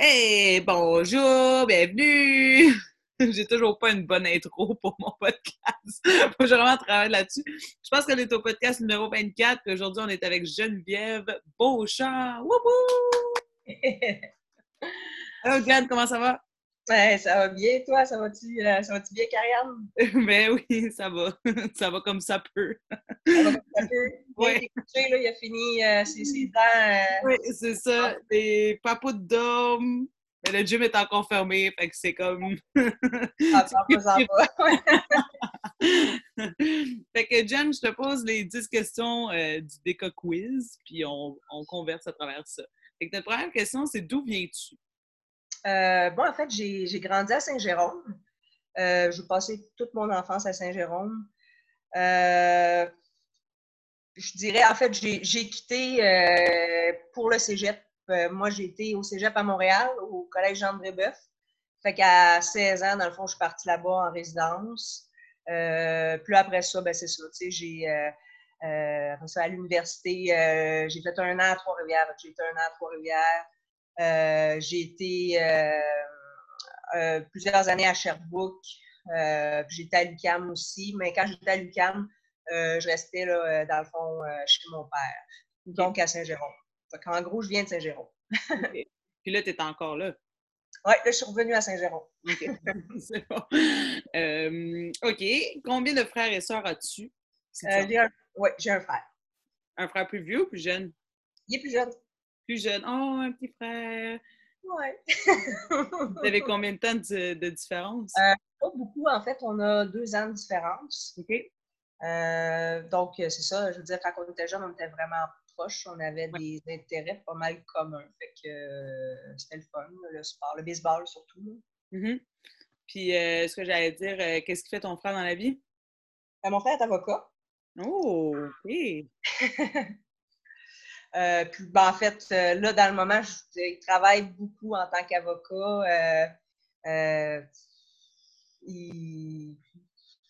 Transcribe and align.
Hey, 0.00 0.60
bonjour, 0.60 1.66
bienvenue! 1.66 2.72
J'ai 3.20 3.46
toujours 3.46 3.80
pas 3.80 3.90
une 3.90 4.06
bonne 4.06 4.28
intro 4.28 4.76
pour 4.76 4.94
mon 5.00 5.10
podcast. 5.18 6.04
Faut 6.40 6.46
vraiment 6.46 6.76
travailler 6.76 7.10
là-dessus. 7.10 7.42
Je 7.44 7.88
pense 7.90 8.04
qu'on 8.04 8.16
est 8.16 8.32
au 8.32 8.40
podcast 8.40 8.78
numéro 8.78 9.10
24, 9.10 9.60
puis 9.64 9.74
aujourd'hui, 9.74 10.04
on 10.06 10.08
est 10.08 10.22
avec 10.22 10.46
Geneviève 10.46 11.26
Beauchamp. 11.58 12.42
Wouhou! 12.42 13.66
Hello, 15.42 15.64
Jen, 15.66 15.88
comment 15.88 16.06
ça 16.06 16.20
va? 16.20 16.40
Ouais, 16.88 17.18
ça 17.18 17.34
va 17.34 17.48
bien, 17.48 17.80
toi? 17.86 18.06
Ça 18.06 18.18
va-tu 18.18 18.60
euh, 18.60 18.82
ça 18.82 18.94
va-tu 18.94 19.12
bien, 19.12 19.24
Karianne? 19.30 19.88
Ben 20.26 20.52
oui, 20.52 20.90
ça 20.92 21.10
va. 21.10 21.36
ça 21.74 21.90
va 21.90 22.00
comme 22.00 22.20
ça 22.20 22.42
peut. 22.54 22.76
ça 23.26 23.42
va 23.42 23.52
comme 23.52 23.62
ça 23.74 23.86
peut. 23.86 24.12
Oui. 24.38 24.70
Couché, 24.76 25.08
là, 25.10 25.18
il 25.18 25.26
a 25.26 25.34
fini 25.34 25.84
euh, 25.84 26.04
ses, 26.04 26.24
ses, 26.24 26.46
dents. 26.46 26.60
Euh... 26.60 27.26
Oui, 27.26 27.36
c'est 27.52 27.74
ça. 27.74 28.16
Des 28.30 28.78
papous 28.82 29.12
d'hommes. 29.12 30.06
Mais 30.46 30.60
le 30.60 30.66
gym 30.66 30.82
est 30.84 30.94
encore 30.94 31.26
fermé, 31.26 31.72
fait 31.76 31.88
que 31.88 31.96
c'est 31.96 32.14
comme. 32.14 32.56
ah, 32.76 33.66
ça 33.66 33.84
va, 33.90 34.00
ça 34.00 34.16
va. 34.16 34.46
fait 37.16 37.26
que, 37.26 37.46
Jen, 37.46 37.74
je 37.74 37.80
te 37.80 37.92
pose 37.92 38.24
les 38.24 38.44
10 38.44 38.68
questions 38.68 39.30
euh, 39.30 39.60
du 39.60 39.76
Déca 39.84 40.10
Quiz, 40.10 40.78
puis 40.86 41.04
on, 41.04 41.36
on 41.50 41.64
converse 41.64 42.06
à 42.06 42.12
travers 42.12 42.46
ça. 42.46 42.62
Fait 43.00 43.08
que 43.08 43.16
ta 43.16 43.22
première 43.22 43.50
question, 43.50 43.84
c'est 43.86 44.00
d'où 44.00 44.24
viens-tu? 44.24 44.76
Euh, 45.66 46.10
bon, 46.10 46.26
en 46.26 46.32
fait, 46.32 46.50
j'ai 46.50 47.00
grandi 47.00 47.32
à 47.32 47.40
Saint-Jérôme. 47.40 48.02
Euh, 48.78 49.10
j'ai 49.10 49.22
passé 49.24 49.68
toute 49.76 49.92
mon 49.94 50.10
enfance 50.12 50.46
à 50.46 50.52
Saint-Jérôme. 50.52 51.26
Euh, 51.96 52.86
je 54.14 54.32
dirais, 54.36 54.64
en 54.64 54.74
fait, 54.74 54.92
j'ai 54.92 55.48
quitté 55.48 56.04
euh, 56.04 56.92
pour 57.12 57.30
le 57.30 57.38
cégep. 57.38 57.80
Euh, 58.10 58.30
moi, 58.30 58.50
j'ai 58.50 58.64
été 58.64 58.94
au 58.94 59.02
cégep 59.02 59.36
à 59.36 59.42
Montréal, 59.42 59.88
au 60.10 60.28
collège 60.30 60.58
Jean 60.58 60.74
Brébeuf. 60.74 61.16
Fait 61.82 61.94
qu'à 61.94 62.40
16 62.40 62.82
ans, 62.82 62.96
dans 62.96 63.06
le 63.06 63.12
fond, 63.12 63.26
je 63.26 63.32
suis 63.32 63.38
partie 63.38 63.68
là-bas 63.68 64.08
en 64.08 64.12
résidence. 64.12 65.08
puis 65.46 66.36
après 66.36 66.62
ça, 66.62 66.80
ben, 66.80 66.94
c'est 66.94 67.06
ça. 67.06 67.24
Tu 67.30 67.32
sais, 67.32 67.50
j'ai. 67.50 67.88
Euh, 68.64 69.16
à 69.36 69.48
l'université, 69.48 70.88
j'ai 70.88 71.02
fait 71.02 71.18
un 71.18 71.36
an 71.36 71.52
à 71.52 71.56
Trois-Rivières. 71.56 72.06
J'ai 72.22 72.32
fait 72.32 72.42
un 72.42 72.56
an 72.56 72.66
à 72.66 72.70
Trois-Rivières. 72.74 73.46
Euh, 74.00 74.60
j'ai 74.60 74.80
été 74.80 75.42
euh, 75.42 75.80
euh, 76.94 77.20
plusieurs 77.32 77.68
années 77.68 77.86
à 77.86 77.94
Sherbrooke. 77.94 78.64
j'étais 79.68 79.96
à 79.96 80.04
l'UCAM 80.04 80.50
aussi, 80.50 80.94
mais 80.98 81.12
quand 81.12 81.26
j'étais 81.26 81.50
à 81.50 81.56
l'UCAM, 81.56 82.08
je 82.50 82.86
restais 82.86 83.24
là, 83.24 83.64
dans 83.66 83.78
le 83.78 83.84
fond 83.84 84.20
chez 84.46 84.62
mon 84.70 84.84
père, 84.84 85.22
donc 85.66 85.98
à 85.98 86.06
Saint-Jérôme. 86.06 86.52
En 87.06 87.22
gros, 87.22 87.42
je 87.42 87.48
viens 87.48 87.64
de 87.64 87.68
Saint-Jérôme. 87.68 88.08
Puis 89.22 89.32
là, 89.32 89.42
tu 89.42 89.50
es 89.50 89.60
encore 89.60 89.96
là. 89.96 90.14
Oui, 90.84 90.94
là, 91.04 91.10
je 91.10 91.10
suis 91.12 91.26
revenue 91.26 91.54
à 91.54 91.60
Saint-Jérôme. 91.60 92.06
OK. 92.28 92.50
C'est 93.00 93.26
bon. 93.28 93.42
OK. 95.02 95.24
Combien 95.64 95.94
de 95.94 96.04
frères 96.04 96.32
et 96.32 96.40
sœurs 96.40 96.64
as-tu? 96.66 97.12
oui, 98.36 98.50
j'ai 98.58 98.70
un 98.70 98.80
frère. 98.80 99.04
Un 99.76 99.88
frère 99.88 100.06
plus 100.06 100.22
vieux 100.22 100.42
ou 100.42 100.46
plus 100.46 100.62
jeune? 100.62 100.92
Il 101.48 101.56
est 101.56 101.60
plus 101.60 101.72
jeune 101.72 101.90
plus 102.48 102.62
jeune. 102.62 102.82
Oh, 102.86 103.20
un 103.20 103.32
petit 103.32 103.52
frère. 103.52 104.18
Ouais. 104.64 105.02
Vous 105.70 106.26
avez 106.26 106.40
combien 106.40 106.72
de 106.72 106.78
temps 106.78 106.94
de, 106.94 107.34
de 107.34 107.50
différence? 107.50 108.10
Euh, 108.18 108.34
pas 108.58 108.70
beaucoup. 108.74 109.06
En 109.06 109.22
fait, 109.22 109.36
on 109.42 109.58
a 109.60 109.84
deux 109.84 110.14
ans 110.14 110.28
de 110.28 110.32
différence. 110.32 111.18
OK. 111.18 111.30
Euh, 112.02 112.88
donc, 112.88 113.14
c'est 113.16 113.30
ça. 113.30 113.70
Je 113.72 113.78
veux 113.78 113.84
dire, 113.84 113.98
quand 114.02 114.12
on 114.16 114.32
était 114.32 114.48
jeune, 114.48 114.62
on 114.62 114.72
était 114.72 114.88
vraiment 114.88 115.26
proches. 115.56 115.86
On 115.86 116.00
avait 116.00 116.28
des 116.28 116.62
intérêts 116.68 117.22
pas 117.26 117.34
mal 117.34 117.62
communs. 117.66 118.04
Fait 118.18 118.32
que 118.42 118.48
euh, 118.48 119.36
c'était 119.36 119.56
le 119.56 119.62
fun, 119.70 119.86
le 120.12 120.22
sport, 120.22 120.54
le 120.56 120.62
baseball 120.62 121.06
surtout. 121.06 121.60
Mm-hmm. 121.92 122.20
Puis, 122.86 123.10
ce 123.10 123.54
que 123.54 123.64
j'allais 123.64 123.92
dire, 123.92 124.16
qu'est-ce 124.44 124.62
qui 124.62 124.70
fait 124.70 124.80
ton 124.80 124.96
frère 124.96 125.12
dans 125.12 125.22
la 125.22 125.34
vie? 125.34 125.60
mon 126.44 126.60
frère 126.60 126.80
est 126.80 126.82
avocat. 126.82 127.28
Oh, 127.84 128.34
OK. 128.64 128.72
Euh, 131.16 131.44
puis, 131.46 131.66
ben, 131.66 131.88
en 131.88 131.92
fait, 131.92 132.26
euh, 132.32 132.54
là, 132.54 132.72
dans 132.72 132.88
le 132.88 132.94
moment, 132.94 133.22
je, 133.22 133.60
il 133.60 133.78
travaille 133.80 134.22
beaucoup 134.22 134.74
en 134.74 134.86
tant 134.86 135.04
qu'avocat. 135.04 136.26
Euh, 136.86 137.40
il 138.62 139.50
ne 139.50 139.54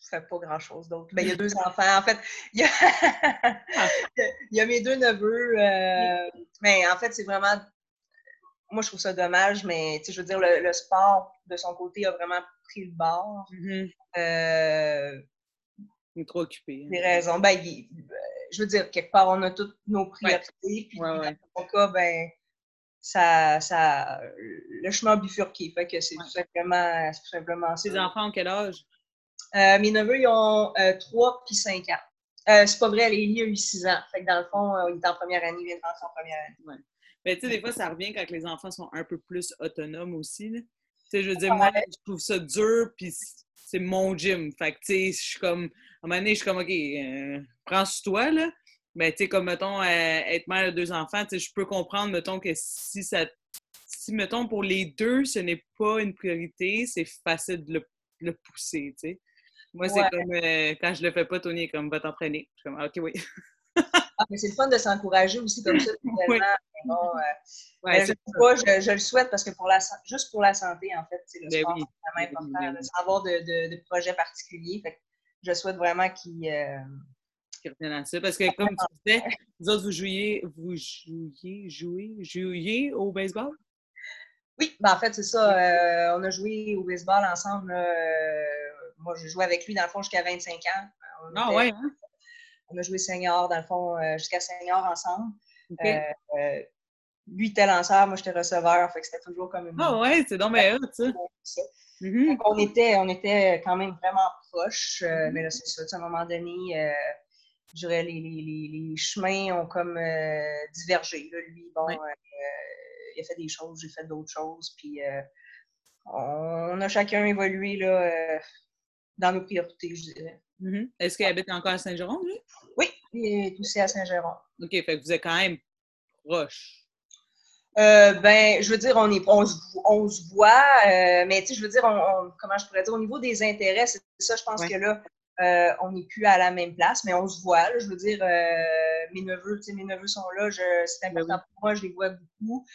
fait 0.09 0.21
pas 0.27 0.37
grand-chose 0.37 0.87
d'autre. 0.87 1.13
Ben, 1.13 1.23
il 1.23 1.29
y 1.29 1.31
a 1.31 1.35
deux 1.35 1.53
enfants. 1.65 1.97
En 1.97 2.01
fait, 2.01 2.17
il 2.53 2.61
y 2.61 2.63
a, 2.63 2.69
il 4.51 4.57
y 4.57 4.61
a 4.61 4.65
mes 4.65 4.81
deux 4.81 4.95
neveux. 4.95 5.55
mais 6.61 6.87
en 6.87 6.97
fait, 6.97 7.13
c'est 7.13 7.25
vraiment. 7.25 7.61
Moi, 8.71 8.83
je 8.83 8.87
trouve 8.89 8.99
ça 8.99 9.13
dommage, 9.13 9.63
mais 9.65 9.99
je 10.07 10.21
veux 10.21 10.27
dire, 10.27 10.39
le, 10.39 10.73
sport, 10.73 11.35
de 11.47 11.57
son 11.57 11.73
côté, 11.73 12.05
a 12.05 12.11
vraiment 12.11 12.39
pris 12.65 12.85
le 12.85 12.91
bord. 12.91 13.49
Mm-hmm. 13.51 15.23
il 16.15 16.21
est 16.21 16.27
trop 16.27 16.41
occupé. 16.41 16.85
Des 16.89 16.99
hein. 16.99 17.01
raisons. 17.03 17.39
Ben, 17.39 17.59
il, 17.63 17.89
je 18.51 18.61
veux 18.61 18.67
dire, 18.67 18.89
quelque 18.91 19.11
part, 19.11 19.29
on 19.29 19.41
a 19.41 19.51
toutes 19.51 19.77
nos 19.87 20.05
priorités. 20.07 20.87
Puis, 20.89 20.99
dans 20.99 21.35
mon 21.57 21.65
cas, 21.65 21.87
ben, 21.87 22.29
ça, 23.01 23.59
ça, 23.61 24.21
le 24.37 24.91
chemin 24.91 25.17
bifurqué. 25.17 25.71
Fait 25.73 25.87
que 25.87 25.99
c'est 25.99 26.15
tout 26.15 26.29
simplement, 26.29 27.11
tout 27.11 27.29
simplement 27.29 27.75
ça. 27.75 27.89
Tes 27.89 27.99
enfants 27.99 28.27
ont 28.27 28.31
quel 28.31 28.47
âge? 28.47 28.85
Euh, 29.55 29.79
mes 29.79 29.91
neveux, 29.91 30.19
ils 30.19 30.27
ont 30.27 30.73
euh, 30.79 30.97
3 30.97 31.43
puis 31.45 31.55
5 31.55 31.89
ans. 31.89 31.97
Euh, 32.49 32.65
c'est 32.65 32.79
pas 32.79 32.89
vrai, 32.89 33.09
Lélie 33.09 33.41
a 33.41 33.45
eu 33.45 33.55
6 33.55 33.85
ans. 33.85 33.99
Fait 34.11 34.21
que 34.21 34.25
dans 34.25 34.39
le 34.39 34.45
fond, 34.51 34.75
euh, 34.75 34.91
il 34.91 34.97
est 34.97 35.07
en 35.07 35.15
première 35.15 35.43
année, 35.43 35.59
il 35.61 35.79
rentrer 35.83 36.05
en 36.05 36.13
première 36.15 36.37
année. 36.47 36.57
Ouais. 36.65 36.83
Mais 37.25 37.35
tu 37.35 37.41
sais, 37.41 37.49
des 37.49 37.61
fois, 37.61 37.71
ça 37.71 37.89
revient 37.89 38.13
quand 38.13 38.29
les 38.29 38.45
enfants 38.45 38.71
sont 38.71 38.89
un 38.93 39.03
peu 39.03 39.17
plus 39.19 39.53
autonomes 39.59 40.15
aussi. 40.15 40.51
Tu 40.51 40.67
sais, 41.09 41.23
je 41.23 41.29
veux 41.29 41.35
dire, 41.35 41.53
moi, 41.55 41.71
je 41.73 41.97
trouve 42.05 42.19
ça 42.19 42.39
dur, 42.39 42.91
puis 42.95 43.13
c'est 43.53 43.79
mon 43.79 44.17
gym. 44.17 44.51
Fait 44.57 44.73
que, 44.73 44.77
tu 44.79 44.93
sais, 44.93 45.11
je 45.11 45.21
suis 45.21 45.39
comme, 45.39 45.65
à 45.65 46.05
un 46.05 46.07
moment 46.07 46.19
donné, 46.19 46.31
je 46.31 46.35
suis 46.35 46.45
comme, 46.45 46.59
OK, 46.59 46.71
prends 47.69 47.85
sur 47.85 48.11
toi, 48.11 48.31
là. 48.31 48.49
Mais, 48.95 49.11
tu 49.11 49.17
sais, 49.19 49.29
comme, 49.29 49.45
mettons, 49.45 49.81
euh, 49.81 49.85
être 49.85 50.47
mère 50.47 50.65
de 50.65 50.71
deux 50.71 50.91
enfants, 50.91 51.23
tu 51.23 51.37
sais, 51.37 51.39
je 51.39 51.53
peux 51.53 51.65
comprendre, 51.65 52.11
mettons, 52.11 52.39
que 52.39 52.49
si 52.53 53.03
ça. 53.03 53.25
Si, 53.85 54.13
mettons, 54.13 54.47
pour 54.47 54.63
les 54.63 54.85
deux, 54.85 55.25
ce 55.25 55.39
n'est 55.39 55.63
pas 55.77 56.01
une 56.01 56.13
priorité, 56.13 56.85
c'est 56.85 57.05
facile 57.05 57.63
de 57.65 57.85
le, 58.19 58.33
pousser, 58.33 58.95
tu 58.99 59.09
sais. 59.09 59.19
Moi, 59.73 59.87
c'est 59.87 60.01
comme, 60.09 60.33
euh, 60.33 60.75
quand 60.81 60.93
je 60.95 61.03
le 61.03 61.11
fais 61.11 61.25
pas, 61.25 61.39
Tony 61.39 61.63
est 61.63 61.69
comme, 61.69 61.89
va 61.89 61.99
t'entraîner. 61.99 62.49
Je 62.55 62.61
suis 62.61 62.69
comme, 62.69 62.81
OK, 62.81 62.93
oui. 62.97 63.13
ah, 64.17 64.25
mais 64.29 64.37
c'est 64.37 64.49
le 64.49 64.55
fun 64.55 64.67
de 64.67 64.77
s'encourager 64.77 65.39
aussi 65.39 65.63
comme 65.63 65.79
ça. 65.79 65.91
oui. 66.03 66.39
bon, 66.85 67.11
ouais, 67.83 68.05
je, 68.05 68.13
pas, 68.39 68.55
je, 68.55 68.81
je, 68.81 68.91
le 68.91 68.97
souhaite 68.97 69.29
parce 69.29 69.43
que 69.43 69.51
pour 69.51 69.67
la, 69.67 69.77
juste 70.05 70.31
pour 70.31 70.41
la 70.41 70.55
santé, 70.55 70.89
en 70.97 71.05
fait, 71.05 71.21
c'est 71.27 71.39
le 71.39 71.49
ben 71.49 71.61
sport, 71.61 71.75
oui. 71.75 71.83
c'est 71.83 72.23
vraiment 72.23 72.31
important, 72.31 72.67
oui, 72.67 72.77
oui, 72.79 72.85
sans 72.85 73.01
avoir 73.01 73.23
de, 73.23 73.29
de, 73.29 73.75
de 73.75 73.83
projet 73.89 74.13
particulier. 74.13 74.81
Fait 74.83 74.99
je 75.43 75.53
souhaite 75.53 75.77
vraiment 75.77 76.09
qu'ils 76.09 76.49
euh... 76.49 76.79
reviennent 77.67 78.01
à 78.01 78.05
ça. 78.05 78.21
Parce 78.21 78.37
que, 78.37 78.55
comme 78.55 78.69
tu 78.69 78.85
disais, 79.05 79.23
vous 79.59 79.69
autres, 79.69 79.83
vous 79.83 79.91
jouiez, 79.91 80.45
vous 80.55 80.75
jouiez, 80.75 81.69
jouez, 81.69 82.15
jouiez 82.19 82.93
au 82.93 83.11
baseball? 83.11 83.51
Oui, 84.59 84.75
ben 84.79 84.93
en 84.93 84.99
fait, 84.99 85.13
c'est 85.13 85.23
ça. 85.23 85.57
Euh, 85.57 86.17
on 86.17 86.23
a 86.23 86.29
joué 86.29 86.75
au 86.77 86.83
baseball 86.83 87.23
ensemble. 87.25 87.71
Euh, 87.71 88.43
moi, 88.99 89.15
j'ai 89.15 89.29
joué 89.29 89.43
avec 89.43 89.65
lui, 89.65 89.73
dans 89.73 89.83
le 89.83 89.89
fond, 89.89 90.01
jusqu'à 90.01 90.23
25 90.23 90.53
ans. 90.53 90.87
On 91.23 91.35
ah, 91.35 91.45
était, 91.47 91.55
ouais, 91.55 91.71
hein? 91.71 91.91
On 92.69 92.77
a 92.77 92.81
joué 92.81 92.97
senior, 92.97 93.49
dans 93.49 93.57
le 93.57 93.63
fond, 93.63 93.97
euh, 93.97 94.17
jusqu'à 94.17 94.39
senior 94.39 94.85
ensemble. 94.85 95.33
Okay. 95.71 96.01
lui 97.27 97.49
était 97.49 97.67
lanceur, 97.67 98.07
moi, 98.07 98.15
j'étais 98.15 98.31
receveur. 98.31 98.91
Fait 98.91 99.01
que 99.01 99.05
c'était 99.05 99.23
toujours 99.23 99.49
comme 99.49 99.67
une. 99.67 99.75
Ah, 99.79 99.97
ouais, 99.99 100.25
c'est 100.27 100.37
donc 100.37 100.53
bien 100.53 100.77
ça. 100.93 101.05
Mm-hmm. 102.01 102.37
on, 102.45 102.57
était, 102.57 102.95
on 102.95 103.09
était 103.09 103.61
quand 103.65 103.75
même 103.75 103.97
vraiment 104.01 104.29
proches, 104.51 105.03
euh, 105.03 105.07
mm-hmm. 105.07 105.31
mais 105.31 105.43
là, 105.43 105.49
c'est 105.49 105.65
ça. 105.65 105.97
À 105.97 105.99
un 105.99 106.09
moment 106.09 106.25
donné, 106.25 106.79
euh, 106.79 106.91
je 107.73 107.79
dirais, 107.79 108.03
les, 108.03 108.19
les, 108.19 108.69
les, 108.71 108.97
chemins 108.97 109.61
ont 109.61 109.67
comme 109.67 109.97
euh, 109.97 110.53
divergé. 110.73 111.29
Là. 111.31 111.39
Lui, 111.49 111.71
bon, 111.75 111.87
il 111.89 113.21
a 113.21 113.23
fait 113.23 113.35
des 113.35 113.47
choses, 113.47 113.79
j'ai 113.81 113.89
fait 113.89 114.07
d'autres 114.07 114.31
choses, 114.31 114.73
puis 114.77 114.99
on 116.05 116.81
a 116.81 116.87
chacun 116.87 117.25
évolué 117.25 117.77
là, 117.77 118.39
dans 119.17 119.33
nos 119.33 119.41
priorités, 119.41 119.95
je 119.95 120.13
dirais. 120.13 120.41
Mm-hmm. 120.61 120.89
Est-ce 120.99 121.17
qu'il 121.17 121.25
habite 121.25 121.49
encore 121.49 121.73
à 121.73 121.77
Saint-Jérôme, 121.77 122.25
lui? 122.25 122.39
Oui, 122.77 122.91
il 123.13 123.47
est 123.47 123.59
aussi 123.59 123.79
à 123.79 123.87
Saint-Jérôme. 123.87 124.37
OK, 124.61 124.71
fait 124.71 124.83
que 124.83 125.03
vous 125.03 125.11
êtes 125.11 125.23
quand 125.23 125.37
même 125.37 125.57
proches. 126.25 126.79
Euh, 127.77 128.13
ben, 128.13 128.61
je 128.61 128.71
veux 128.71 128.77
dire, 128.77 128.97
on, 128.97 129.09
est, 129.11 129.23
on, 129.27 129.45
se 130.09 130.33
voit, 130.33 130.63
euh, 130.85 131.25
mais 131.27 131.41
tu 131.41 131.47
sais, 131.47 131.53
je 131.53 131.61
veux 131.61 131.69
dire, 131.69 131.83
on, 131.85 132.31
comment 132.37 132.57
je 132.57 132.65
pourrais 132.65 132.83
dire, 132.83 132.93
au 132.93 132.99
niveau 132.99 133.19
des 133.19 133.41
intérêts, 133.41 133.87
c'est 133.87 134.01
ça, 134.17 134.35
je 134.35 134.43
pense 134.43 134.65
que 134.65 134.75
là, 134.75 135.01
euh, 135.41 135.73
on 135.81 135.91
n'est 135.91 136.05
plus 136.05 136.25
à 136.25 136.37
la 136.37 136.51
même 136.51 136.75
place, 136.75 137.03
mais 137.03 137.13
on 137.13 137.27
se 137.27 137.41
voit. 137.41 137.69
Là, 137.69 137.79
je 137.79 137.87
veux 137.87 137.95
dire, 137.95 138.19
mes 139.13 139.21
neveux, 139.21 139.57
tu 139.57 139.63
sais, 139.63 139.73
mes 139.73 139.85
neveux 139.85 140.07
sont 140.07 140.29
là, 140.37 140.49
c'est 140.51 141.11
ben 141.13 141.21
important 141.21 141.43
pour 141.53 141.63
moi, 141.63 141.75
je 141.75 141.83
les 141.83 141.93
vois 141.93 142.09
beaucoup. 142.09 142.65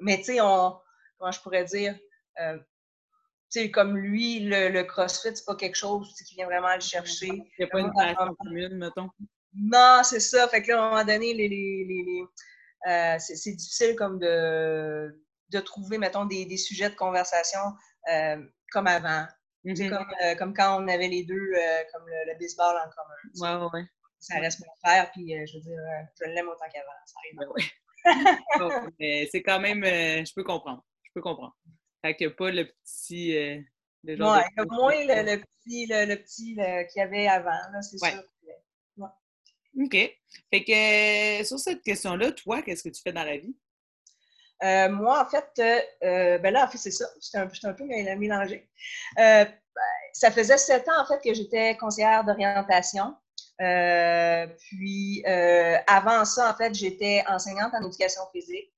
mais 0.00 0.18
tu 0.18 0.24
sais, 0.24 0.40
on, 0.40 0.76
comment 1.18 1.32
je 1.32 1.40
pourrais 1.40 1.64
dire, 1.64 1.96
tu 2.36 3.60
sais, 3.60 3.70
comme 3.70 3.96
lui, 3.96 4.40
le, 4.40 4.68
le 4.68 4.82
CrossFit, 4.84 5.36
c'est 5.36 5.44
pas 5.44 5.54
quelque 5.54 5.76
chose 5.76 6.12
qui 6.26 6.34
vient 6.34 6.46
vraiment 6.46 6.74
le 6.74 6.80
chercher. 6.80 7.28
Il 7.28 7.54
n'y 7.58 7.64
a 7.64 7.68
pas 7.68 7.80
une 7.80 7.92
passion 7.92 8.34
commune, 8.34 8.76
mettons. 8.76 9.10
Non, 9.56 10.00
c'est 10.02 10.20
ça. 10.20 10.48
Fait 10.48 10.62
que 10.62 10.72
là, 10.72 10.82
à 10.82 10.86
un 10.86 10.90
moment 10.90 11.04
donné, 11.04 11.34
les, 11.34 11.48
les, 11.48 11.84
les 11.86 13.18
c'est 13.20 13.52
difficile 13.52 13.94
comme 13.94 14.18
de, 14.18 15.22
de 15.50 15.60
trouver, 15.60 15.98
mettons, 15.98 16.24
des, 16.24 16.44
des 16.46 16.56
sujets 16.56 16.90
de 16.90 16.96
conversation 16.96 17.60
comme 18.72 18.88
avant. 18.88 19.26
C'est 19.64 19.72
mm-hmm. 19.72 20.36
comme, 20.36 20.54
quand 20.54 20.82
on 20.82 20.88
avait 20.88 21.08
les 21.08 21.24
deux, 21.24 21.52
comme 21.92 22.06
le, 22.06 22.38
baseball 22.38 22.76
en 22.76 22.90
commun. 22.90 23.62
Ouais, 23.62 23.70
ouais. 23.72 23.86
Ça 24.20 24.38
reste 24.38 24.60
mon 24.60 24.72
frère, 24.82 25.10
puis 25.12 25.30
je 25.46 25.56
veux 25.56 25.62
dire, 25.62 25.80
je 26.20 26.28
l'aime 26.30 26.48
autant 26.48 26.64
qu'avant. 26.72 26.92
Ça 27.06 27.16
arrive. 28.08 28.90
mais 28.98 29.28
c'est 29.32 29.42
quand 29.42 29.60
même, 29.60 29.84
je 29.84 30.32
peux 30.34 30.44
comprendre. 30.44 30.84
Je 31.02 31.10
peux 31.14 31.22
comprendre. 31.22 31.54
Fait 32.04 32.14
qu'il 32.14 32.26
n'y 32.26 32.32
a 32.32 32.36
pas 32.36 32.50
le 32.50 32.66
petit. 32.66 33.36
Euh, 33.36 33.58
le 34.02 34.16
genre 34.16 34.36
ouais, 34.36 34.44
il 34.50 34.58
y 34.58 34.60
a 34.60 34.64
moins 34.66 34.92
le, 34.92 35.36
petit, 35.40 35.86
le, 35.86 36.16
petit 36.16 36.54
qu'il 36.54 37.00
y 37.00 37.00
avait 37.00 37.26
avant, 37.26 37.58
c'est 37.80 37.96
sûr. 37.98 38.22
OK. 39.80 39.96
Fait 40.50 40.64
que 40.64 41.40
euh, 41.40 41.44
sur 41.44 41.58
cette 41.58 41.82
question-là, 41.82 42.32
toi, 42.32 42.62
qu'est-ce 42.62 42.82
que 42.84 42.90
tu 42.90 43.00
fais 43.00 43.12
dans 43.12 43.24
la 43.24 43.38
vie? 43.38 43.56
Euh, 44.62 44.88
moi, 44.88 45.22
en 45.22 45.28
fait, 45.28 45.50
ben 46.00 46.52
là, 46.52 46.64
en 46.64 46.68
fait, 46.68 46.78
c'est 46.78 46.90
ça. 46.90 47.06
J'étais 47.20 47.38
un, 47.38 47.70
un, 47.70 47.72
peu 47.74 47.84
mélangée. 47.84 48.68
Ben, 49.16 49.48
ça 50.12 50.30
faisait 50.30 50.56
sept 50.56 50.88
ans, 50.88 51.02
en 51.02 51.06
fait, 51.06 51.20
que 51.22 51.34
j'étais 51.34 51.76
conseillère 51.76 52.24
d'orientation. 52.24 53.14
puis, 53.58 55.24
avant 55.86 56.24
ça, 56.24 56.50
en 56.50 56.54
fait, 56.54 56.74
j'étais 56.74 57.24
enseignante 57.28 57.74
en 57.74 57.86
éducation 57.86 58.22
physique. 58.32 58.74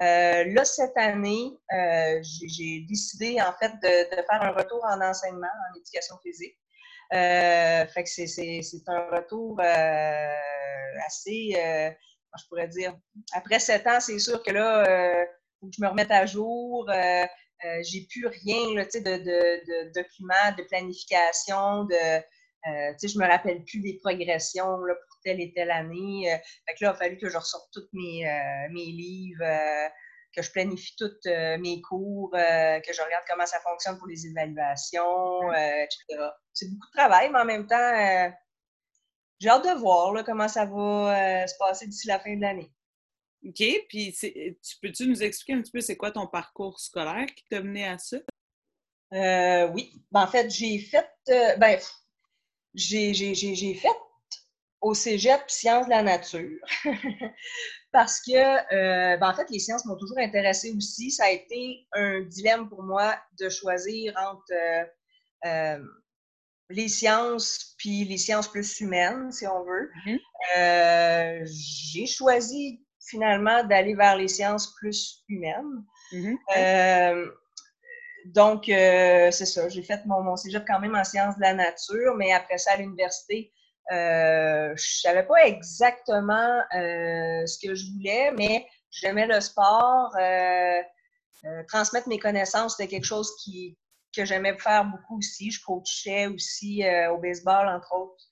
Euh, 0.00 0.44
là, 0.54 0.64
cette 0.64 0.96
année, 0.96 1.58
euh, 1.74 2.20
j'ai 2.22 2.86
décidé 2.88 3.38
en 3.40 3.52
fait 3.52 3.72
de, 3.82 4.16
faire 4.16 4.42
un 4.42 4.52
retour 4.52 4.82
en 4.84 5.00
enseignement 5.02 5.46
en 5.46 5.76
éducation 5.76 6.16
physique. 6.22 6.56
Euh, 7.12 7.86
fait 7.86 8.04
que 8.04 8.08
c'est 8.08 8.88
un 8.88 9.10
retour 9.10 9.60
assez, 11.06 11.54
je 12.38 12.46
pourrais 12.48 12.68
dire, 12.68 12.96
après 13.32 13.58
sept 13.58 13.86
ans, 13.86 14.00
c'est 14.00 14.18
sûr 14.18 14.42
que 14.42 14.52
là, 14.52 15.26
faut 15.60 15.66
que 15.66 15.72
je 15.76 15.82
me 15.82 15.88
remette 15.88 16.10
à 16.10 16.26
jour. 16.26 16.90
j'ai 17.82 18.06
plus 18.10 18.26
rien 18.26 18.74
de, 18.74 18.98
de, 19.00 19.16
de, 19.86 19.92
documents, 19.92 20.56
de 20.56 20.62
planification, 20.64 21.84
de, 21.84 22.22
euh, 22.68 22.92
je 23.02 23.18
me 23.18 23.26
rappelle 23.26 23.64
plus 23.64 23.80
des 23.80 23.98
progressions 24.02 24.76
pour 24.76 25.18
telle 25.24 25.40
et 25.40 25.52
telle 25.54 25.70
année. 25.70 26.32
Euh, 26.32 26.36
fait 26.66 26.74
que 26.78 26.84
là, 26.84 26.90
il 26.90 26.94
a 26.94 26.94
fallu 26.94 27.18
que 27.18 27.28
je 27.28 27.36
ressorte 27.36 27.70
tous 27.72 27.88
mes, 27.92 28.28
euh, 28.28 28.68
mes 28.70 28.84
livres, 28.84 29.42
euh, 29.42 29.88
que 30.34 30.42
je 30.42 30.50
planifie 30.52 30.94
tous 30.96 31.28
mes 31.58 31.80
cours, 31.82 32.30
que 32.30 32.92
je 32.92 33.02
regarde 33.02 33.24
comment 33.28 33.46
ça 33.46 33.58
fonctionne 33.60 33.98
pour 33.98 34.06
les 34.06 34.28
évaluations, 34.28 35.52
etc. 35.52 36.22
C'est 36.52 36.68
beaucoup 36.68 36.86
de 36.86 36.98
travail, 36.98 37.30
mais 37.32 37.40
en 37.40 37.44
même 37.44 37.66
temps, 37.66 38.32
j'ai 39.40 39.48
hâte 39.48 39.64
de 39.64 39.78
voir 39.80 40.12
là, 40.12 40.22
comment 40.22 40.48
ça 40.48 40.66
va 40.66 41.46
se 41.46 41.54
passer 41.58 41.86
d'ici 41.86 42.06
la 42.06 42.20
fin 42.20 42.36
de 42.36 42.40
l'année. 42.40 42.70
OK. 43.46 43.62
Puis, 43.88 44.12
tu 44.12 44.76
peux-tu 44.82 45.08
nous 45.08 45.22
expliquer 45.22 45.54
un 45.54 45.62
petit 45.62 45.72
peu 45.72 45.80
c'est 45.80 45.96
quoi 45.96 46.10
ton 46.10 46.26
parcours 46.26 46.78
scolaire 46.78 47.26
qui 47.34 47.44
t'a 47.50 47.62
mené 47.62 47.86
à 47.86 47.98
ça? 47.98 48.18
oui. 49.72 50.04
Ben, 50.12 50.22
en 50.22 50.26
fait, 50.26 50.50
j'ai 50.50 50.78
fait. 50.78 51.08
ben, 51.58 51.78
j'ai 52.74 53.74
fait 53.74 53.88
au 54.80 54.94
cégep 54.94 55.42
sciences 55.48 55.86
de 55.86 55.90
la 55.90 56.02
nature 56.02 56.58
parce 57.92 58.20
que, 58.20 58.32
euh, 58.32 59.16
ben, 59.18 59.28
en 59.28 59.34
fait, 59.34 59.50
les 59.50 59.58
sciences 59.58 59.84
m'ont 59.84 59.96
toujours 59.96 60.18
intéressée 60.18 60.72
aussi. 60.76 61.10
Ça 61.10 61.24
a 61.26 61.30
été 61.30 61.86
un 61.92 62.20
dilemme 62.20 62.68
pour 62.68 62.82
moi 62.82 63.16
de 63.38 63.48
choisir 63.48 64.14
entre 64.16 64.52
euh, 64.52 64.84
euh, 65.46 65.84
les 66.70 66.88
sciences 66.88 67.74
puis 67.78 68.04
les 68.04 68.18
sciences 68.18 68.48
plus 68.48 68.80
humaines, 68.80 69.30
si 69.32 69.46
on 69.46 69.64
veut. 69.64 69.90
Mm-hmm. 70.06 71.46
J'ai 71.92 72.06
choisi 72.06 72.84
finalement 73.08 73.64
d'aller 73.64 73.94
vers 73.94 74.16
les 74.16 74.28
sciences 74.28 74.74
plus 74.74 75.24
humaines. 75.28 75.84
Mm-hmm. 76.12 77.30
Donc, 78.26 78.68
euh, 78.68 79.30
c'est 79.30 79.46
ça. 79.46 79.68
J'ai 79.68 79.82
fait 79.82 80.04
mon, 80.06 80.22
mon 80.22 80.36
cégep 80.36 80.64
quand 80.66 80.80
même 80.80 80.94
en 80.94 81.04
sciences 81.04 81.36
de 81.36 81.40
la 81.40 81.54
nature, 81.54 82.14
mais 82.16 82.32
après 82.32 82.58
ça, 82.58 82.72
à 82.72 82.76
l'université, 82.76 83.52
euh, 83.92 84.72
je 84.76 85.00
savais 85.00 85.24
pas 85.24 85.46
exactement 85.46 86.60
euh, 86.74 87.46
ce 87.46 87.58
que 87.58 87.74
je 87.74 87.90
voulais, 87.92 88.30
mais 88.32 88.66
j'aimais 88.90 89.26
le 89.26 89.40
sport. 89.40 90.14
Euh, 90.20 90.82
transmettre 91.68 92.08
mes 92.08 92.18
connaissances, 92.18 92.76
c'était 92.76 92.88
quelque 92.88 93.06
chose 93.06 93.34
qui, 93.42 93.76
que 94.14 94.24
j'aimais 94.24 94.56
faire 94.58 94.84
beaucoup 94.84 95.18
aussi. 95.18 95.50
Je 95.50 95.62
coachais 95.62 96.26
aussi 96.26 96.82
au 97.10 97.18
baseball, 97.18 97.68
entre 97.68 97.94
autres. 97.94 98.24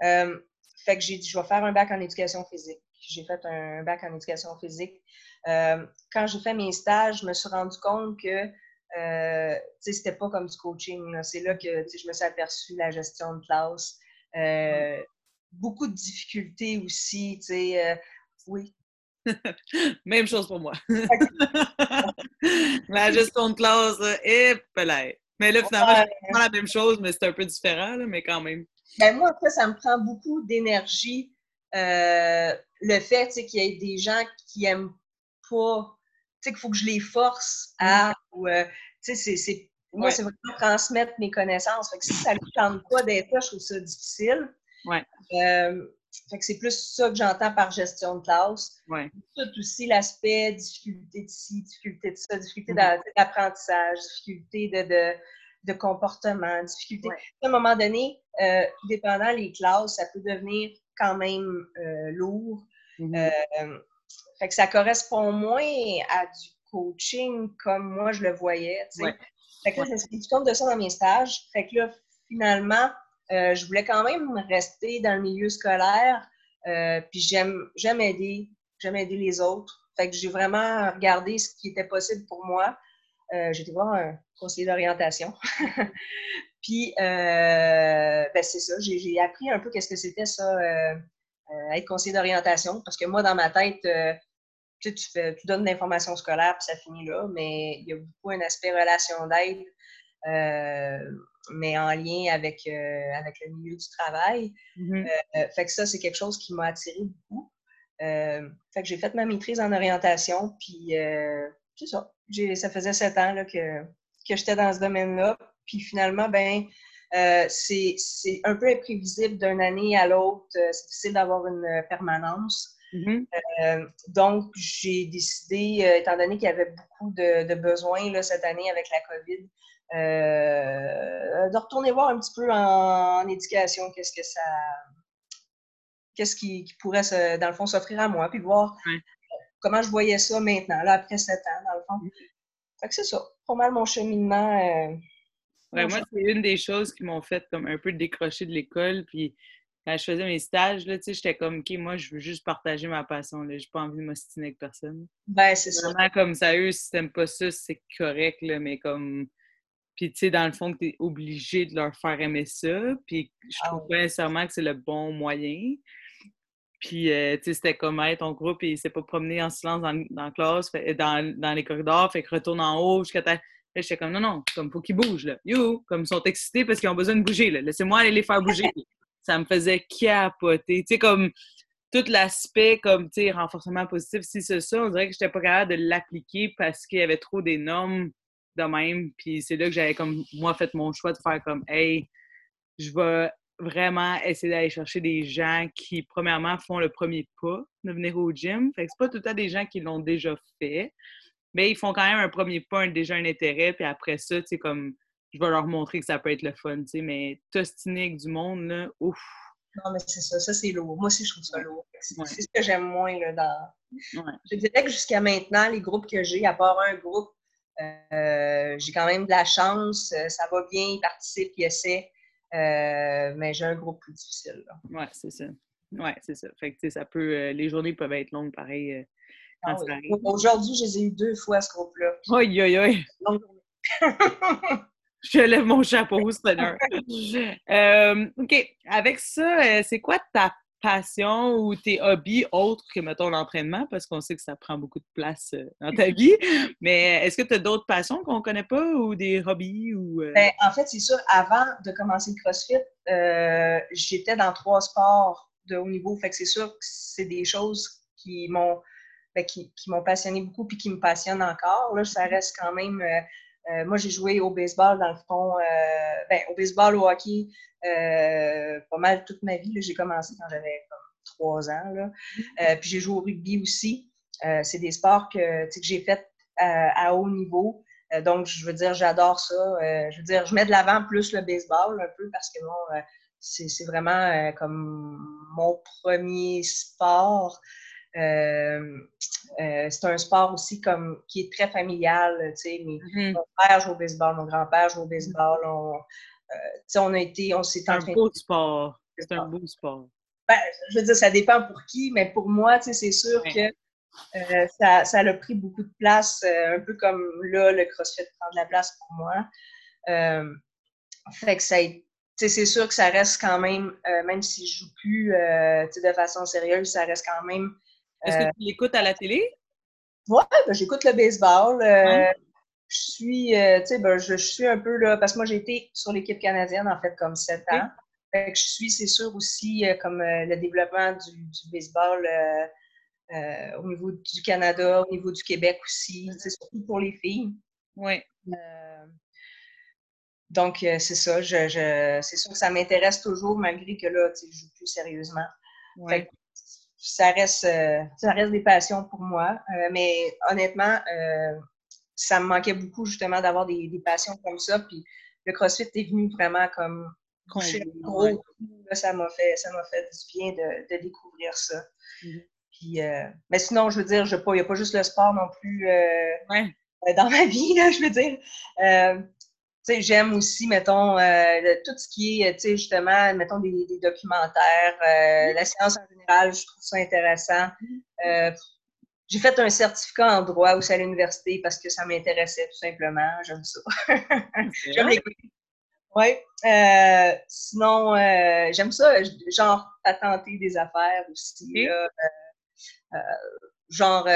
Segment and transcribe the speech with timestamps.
[0.00, 2.82] fait que j'ai dit, je vais faire un bac en éducation physique.
[3.00, 5.00] J'ai fait un bac en éducation physique.
[5.44, 8.50] quand j'ai fait mes stages, je me suis rendu compte que
[8.98, 11.22] euh, c'était pas comme du coaching.
[11.22, 13.98] C'est là que je me suis aperçue la gestion de classe.
[14.36, 15.00] Euh,
[15.52, 17.40] beaucoup de difficultés aussi.
[17.50, 17.94] Euh,
[18.46, 18.74] oui.
[20.04, 20.72] Même chose pour moi.
[22.88, 24.86] la gestion de classe est peut
[25.38, 28.40] Mais là, finalement, c'est pas la même chose, mais c'est un peu différent, mais quand
[28.40, 28.64] même.
[28.98, 31.32] Ben moi, après, ça me prend beaucoup d'énergie.
[31.74, 34.92] Euh, le fait qu'il y ait des gens qui aiment
[35.48, 35.96] pas
[36.40, 38.14] sais, qu'il faut que je les force à.
[38.34, 38.64] Euh,
[39.04, 39.70] tu sais, c'est.
[39.92, 41.90] Moi, c'est vraiment transmettre mes connaissances.
[41.90, 44.48] Fait que si ça ne tente pas d'être là, je trouve ça difficile.
[44.84, 45.04] Ouais.
[45.32, 45.84] Euh,
[46.28, 48.82] fait que c'est plus ça que j'entends par gestion de classe.
[48.88, 49.10] Ouais.
[49.36, 53.00] Tout aussi l'aspect difficulté de ci, difficulté de ça, difficulté mm-hmm.
[53.16, 55.14] d'apprentissage, difficulté de, de,
[55.64, 57.08] de, comportement, difficulté.
[57.42, 62.64] À un moment donné, euh, dépendant les classes, ça peut devenir quand même euh, lourd.
[62.98, 63.32] Mm-hmm.
[63.62, 63.78] euh,
[64.38, 65.62] fait que ça correspond moins
[66.10, 68.88] à du coaching comme moi je le voyais.
[69.62, 71.42] Fait que là, je me compte de ça dans mes stages.
[71.52, 71.90] Fait que là,
[72.28, 72.90] finalement,
[73.32, 76.28] euh, je voulais quand même rester dans le milieu scolaire.
[76.66, 79.88] Euh, puis j'aime, aider, j'aime aider les autres.
[79.96, 82.76] Fait que j'ai vraiment regardé ce qui était possible pour moi.
[83.32, 85.32] Euh, j'ai été voir un conseiller d'orientation.
[86.62, 90.52] puis, ben c'est ça, j'ai, appris un peu qu'est-ce que c'était ça,
[91.74, 92.80] être conseiller d'orientation.
[92.84, 93.86] Parce que moi, dans ma tête,
[94.80, 98.30] tu, fais, tu donnes l'information scolaire puis ça finit là, mais il y a beaucoup
[98.30, 99.62] un aspect relation d'aide,
[101.52, 104.52] mais en lien avec, euh, avec le milieu du travail.
[104.76, 105.08] Mm-hmm.
[105.36, 107.50] Euh, fait que ça, c'est quelque chose qui m'a attiré beaucoup.
[107.98, 110.92] fait que j'ai fait ma maîtrise en orientation, puis
[111.76, 112.12] c'est ça.
[112.54, 113.82] Ça faisait sept ans là, que,
[114.28, 115.36] que j'étais dans ce domaine-là.
[115.66, 116.64] Puis finalement, ben,
[117.48, 117.96] c'est
[118.44, 120.46] un peu imprévisible d'une année à l'autre.
[120.50, 122.76] C'est difficile d'avoir une permanence.
[122.92, 123.26] Mm-hmm.
[123.62, 128.44] Euh, donc, j'ai décidé, euh, étant donné qu'il y avait beaucoup de, besoins là, cette
[128.44, 129.46] année avec la COVID, euh,
[129.92, 134.40] de retourner voir un petit peu en, éducation qu'est-ce que ça.
[136.14, 137.02] Qu'est-ce qui, pourrait,
[137.38, 138.76] dans le fond, s'offrir à moi, puis voir
[139.60, 142.06] comment je voyais ça maintenant, là, après sept ans, dans le fond.
[142.06, 142.30] Mm-hmm.
[142.80, 144.98] Fait que c'est ça, pas mal mon cheminement.
[145.72, 149.34] moi, c'est une des choses qui m'ont fait comme un peu décrocher de l'école, puis
[149.86, 153.02] quand je faisais mes stages, là, j'étais comme, OK, moi, je veux juste partager ma
[153.02, 153.42] passion.
[153.44, 155.06] Je n'ai pas envie de m'ostiner avec personne.
[155.26, 155.90] Ben, c'est ça.
[155.90, 159.28] Vraiment, comme ça, eux, si t'aimes pas ça, c'est correct, là, mais comme.
[160.00, 162.94] Puis, tu sais, dans le fond, tu es obligé de leur faire aimer ça.
[163.06, 165.74] Puis, je Ah trouve pas nécessairement que c'est le bon moyen.
[166.80, 169.82] Puis, euh, tu sais, c'était comme, hey, ton groupe, il s'est pas promené en silence
[169.82, 173.20] dans, dans la classe, fait- dans, dans les corridors, fait que retourne en haut jusqu'à
[173.20, 173.34] ta.
[173.34, 173.40] Là,
[173.76, 175.36] j'étais comme, non, non, comme, faut qu'ils bougent, là.
[175.44, 175.84] You!
[175.86, 177.60] Comme, ils sont excités parce qu'ils ont besoin de bouger, là.
[177.60, 178.70] Laissez-moi aller les faire bouger.
[179.22, 180.82] ça me faisait capoter.
[180.82, 181.30] Tu sais, comme,
[181.92, 185.42] tout l'aspect, comme, tu sais, renforcement positif, si c'est ça, on dirait que j'étais pas
[185.42, 188.12] capable de l'appliquer parce qu'il y avait trop des normes
[188.56, 189.12] de même.
[189.18, 192.08] Puis c'est là que j'avais, comme, moi, fait mon choix de faire comme, hey,
[192.78, 197.92] je vais vraiment essayer d'aller chercher des gens qui, premièrement, font le premier pas de
[197.92, 198.72] venir au gym.
[198.74, 200.94] Fait que c'est pas tout le temps des gens qui l'ont déjà fait,
[201.52, 204.46] mais ils font quand même un premier pas, déjà un intérêt, puis après ça, tu
[204.46, 204.94] sais, comme,
[205.32, 208.16] je vais leur montrer que ça peut être le fun, tu sais, mais t'ostiner avec
[208.16, 209.20] du monde, là, ouf!
[209.84, 210.40] Non, mais c'est ça.
[210.40, 210.96] Ça, c'est lourd.
[210.96, 211.86] Moi aussi, je trouve ça lourd.
[212.00, 212.26] C'est Ouais.
[212.26, 214.20] ce que j'aime moins là, dans.
[214.20, 214.32] Ouais.
[214.50, 217.30] Je dirais que jusqu'à maintenant, les groupes que j'ai, à part un groupe,
[217.80, 220.12] euh, j'ai quand même de la chance.
[220.12, 222.10] euh, Ça va bien, ils participent, ils essaient.
[222.54, 224.64] Euh, mais j'ai un groupe plus difficile.
[224.90, 225.44] Ouais, c'est ça.
[225.92, 226.48] Ouais, c'est ça.
[226.58, 227.32] Fait que, ça peut...
[227.34, 229.06] euh, les journées peuvent être longues, pareil,
[229.62, 230.10] Ah oui.
[230.24, 232.12] Aujourd'hui, je les ai eu deux fois, ce groupe-là.
[232.36, 233.04] Aïe, aïe, aïe!
[235.22, 236.18] Je lève mon chapeau.
[237.70, 238.76] Euh, OK.
[238.86, 243.86] Avec ça, c'est quoi ta passion ou tes hobbies autres que, mettons, l'entraînement?
[243.90, 246.34] Parce qu'on sait que ça prend beaucoup de place euh, dans ta vie.
[246.80, 249.94] Mais est-ce que tu as d'autres passions qu'on connaît pas ou des hobbies?
[249.94, 252.74] ou euh, Ben, en fait, c'est sûr, avant de commencer le CrossFit,
[253.08, 256.16] euh, j'étais dans trois sports de haut niveau.
[256.16, 258.80] Fait que c'est sûr que c'est des choses qui m'ont
[259.34, 261.94] ben, qui, qui m'ont passionné beaucoup puis qui me passionnent encore.
[261.94, 263.00] Là, ça reste quand même.
[263.00, 263.20] euh,
[263.68, 267.48] euh, moi, j'ai joué au baseball, dans le fond, euh, ben, au baseball, au hockey,
[267.84, 269.80] euh, pas mal toute ma vie.
[269.80, 271.90] J'ai commencé quand j'avais comme trois ans.
[271.94, 272.10] Là.
[272.62, 274.10] Euh, puis j'ai joué au rugby aussi.
[274.62, 276.26] C'est des sports que, que j'ai fait
[276.56, 277.84] à, haut niveau.
[278.24, 279.54] Donc, je veux dire, j'adore ça.
[280.10, 283.02] Je veux dire, je mets de l'avant plus le baseball un peu parce que bon,
[283.38, 285.18] c'est vraiment comme
[285.56, 287.60] mon premier sport.
[288.16, 288.98] Euh,
[289.60, 292.36] euh, c'est un sport aussi comme qui est très familial.
[292.50, 293.32] Tu sais, mhm.
[293.32, 295.58] mon père joue au baseball, mon grand-père joue au baseball.
[295.64, 298.14] On, euh, tu sais, on a été, on s'est C'est un entraîné.
[298.14, 299.00] beau sport.
[299.18, 300.08] C'est un beau sport.
[300.48, 300.56] Ben,
[300.90, 303.52] je veux dire, ça dépend pour qui, mais pour moi, tu sais, c'est sûr Ouais.
[303.52, 303.74] que
[304.36, 308.24] euh, ça, ça a pris beaucoup de place, euh, un peu comme là, le CrossFit
[308.38, 309.46] prend de la place pour moi.
[310.08, 310.52] Euh,
[311.32, 311.76] fait que ça
[312.36, 316.90] c'est sûr que ça reste quand même, même si je joue plus de façon sérieuse,
[316.90, 317.74] ça reste quand même.
[318.24, 319.42] Est-ce Euh, que tu l'écoutes à la télé?
[320.28, 321.82] Ouais, ben, j'écoute le baseball.
[321.82, 322.32] euh.
[322.88, 325.46] Je suis, euh, tu sais, ben, je, je suis un peu là, parce que moi,
[325.46, 327.88] j'ai été sur l'équipe canadienne, en fait, comme sept ans.
[328.32, 332.26] Fait que je suis, c'est sûr, aussi, euh, comme euh, le développement du, du baseball
[332.26, 332.66] euh,
[333.34, 337.52] euh, au niveau du Canada, au niveau du Québec aussi, sais, surtout pour les filles.
[337.96, 338.22] Oui.
[338.48, 339.06] Euh,
[340.50, 341.40] donc, euh, c'est ça.
[341.42, 344.70] Je, je- c'est sûr que ça m'intéresse toujours, malgré que là, tu sais, je joue
[344.76, 345.46] plus sérieusement.
[346.08, 346.30] Fait que
[347.00, 349.58] ça reste, euh, ça reste des passions pour moi.
[349.74, 350.12] Euh, mais
[350.50, 351.58] honnêtement, euh,
[352.14, 354.78] ça me manquait beaucoup justement d'avoir des, des passions comme ça.
[354.80, 355.02] Puis
[355.46, 357.10] le CrossFit est venu vraiment comme
[357.50, 358.34] coucher un gros Ouais.
[358.34, 358.42] coup.
[358.88, 361.82] Là, ça m'a fait, ça m'a fait du bien de, de découvrir ça.
[362.22, 362.42] Mhm.
[362.72, 365.32] Puis, euh, mais sinon, je veux dire, je il n'y a pas juste le sport
[365.34, 366.74] non plus euh, Ouais.
[367.16, 368.38] dans ma vie, là, je veux dire.
[368.82, 369.20] Euh,
[369.88, 375.52] j'aime aussi, mettons, euh, le- tout ce qui est, justement, mettons, des, des documentaires, euh,
[375.54, 377.68] la science en général, je trouve ça intéressant.
[378.26, 378.50] Euh,
[379.28, 383.30] j'ai fait un certificat en droit aussi à l'université parce que ça m'intéressait tout simplement.
[383.44, 383.80] J'aime ça.
[384.92, 385.22] J'aime les
[386.16, 386.36] Oui.
[387.46, 388.16] Sinon,
[388.72, 389.22] j'aime ça,
[389.56, 391.86] genre, patenter des affaires aussi.
[391.86, 392.08] Là.
[393.88, 394.26] Genre,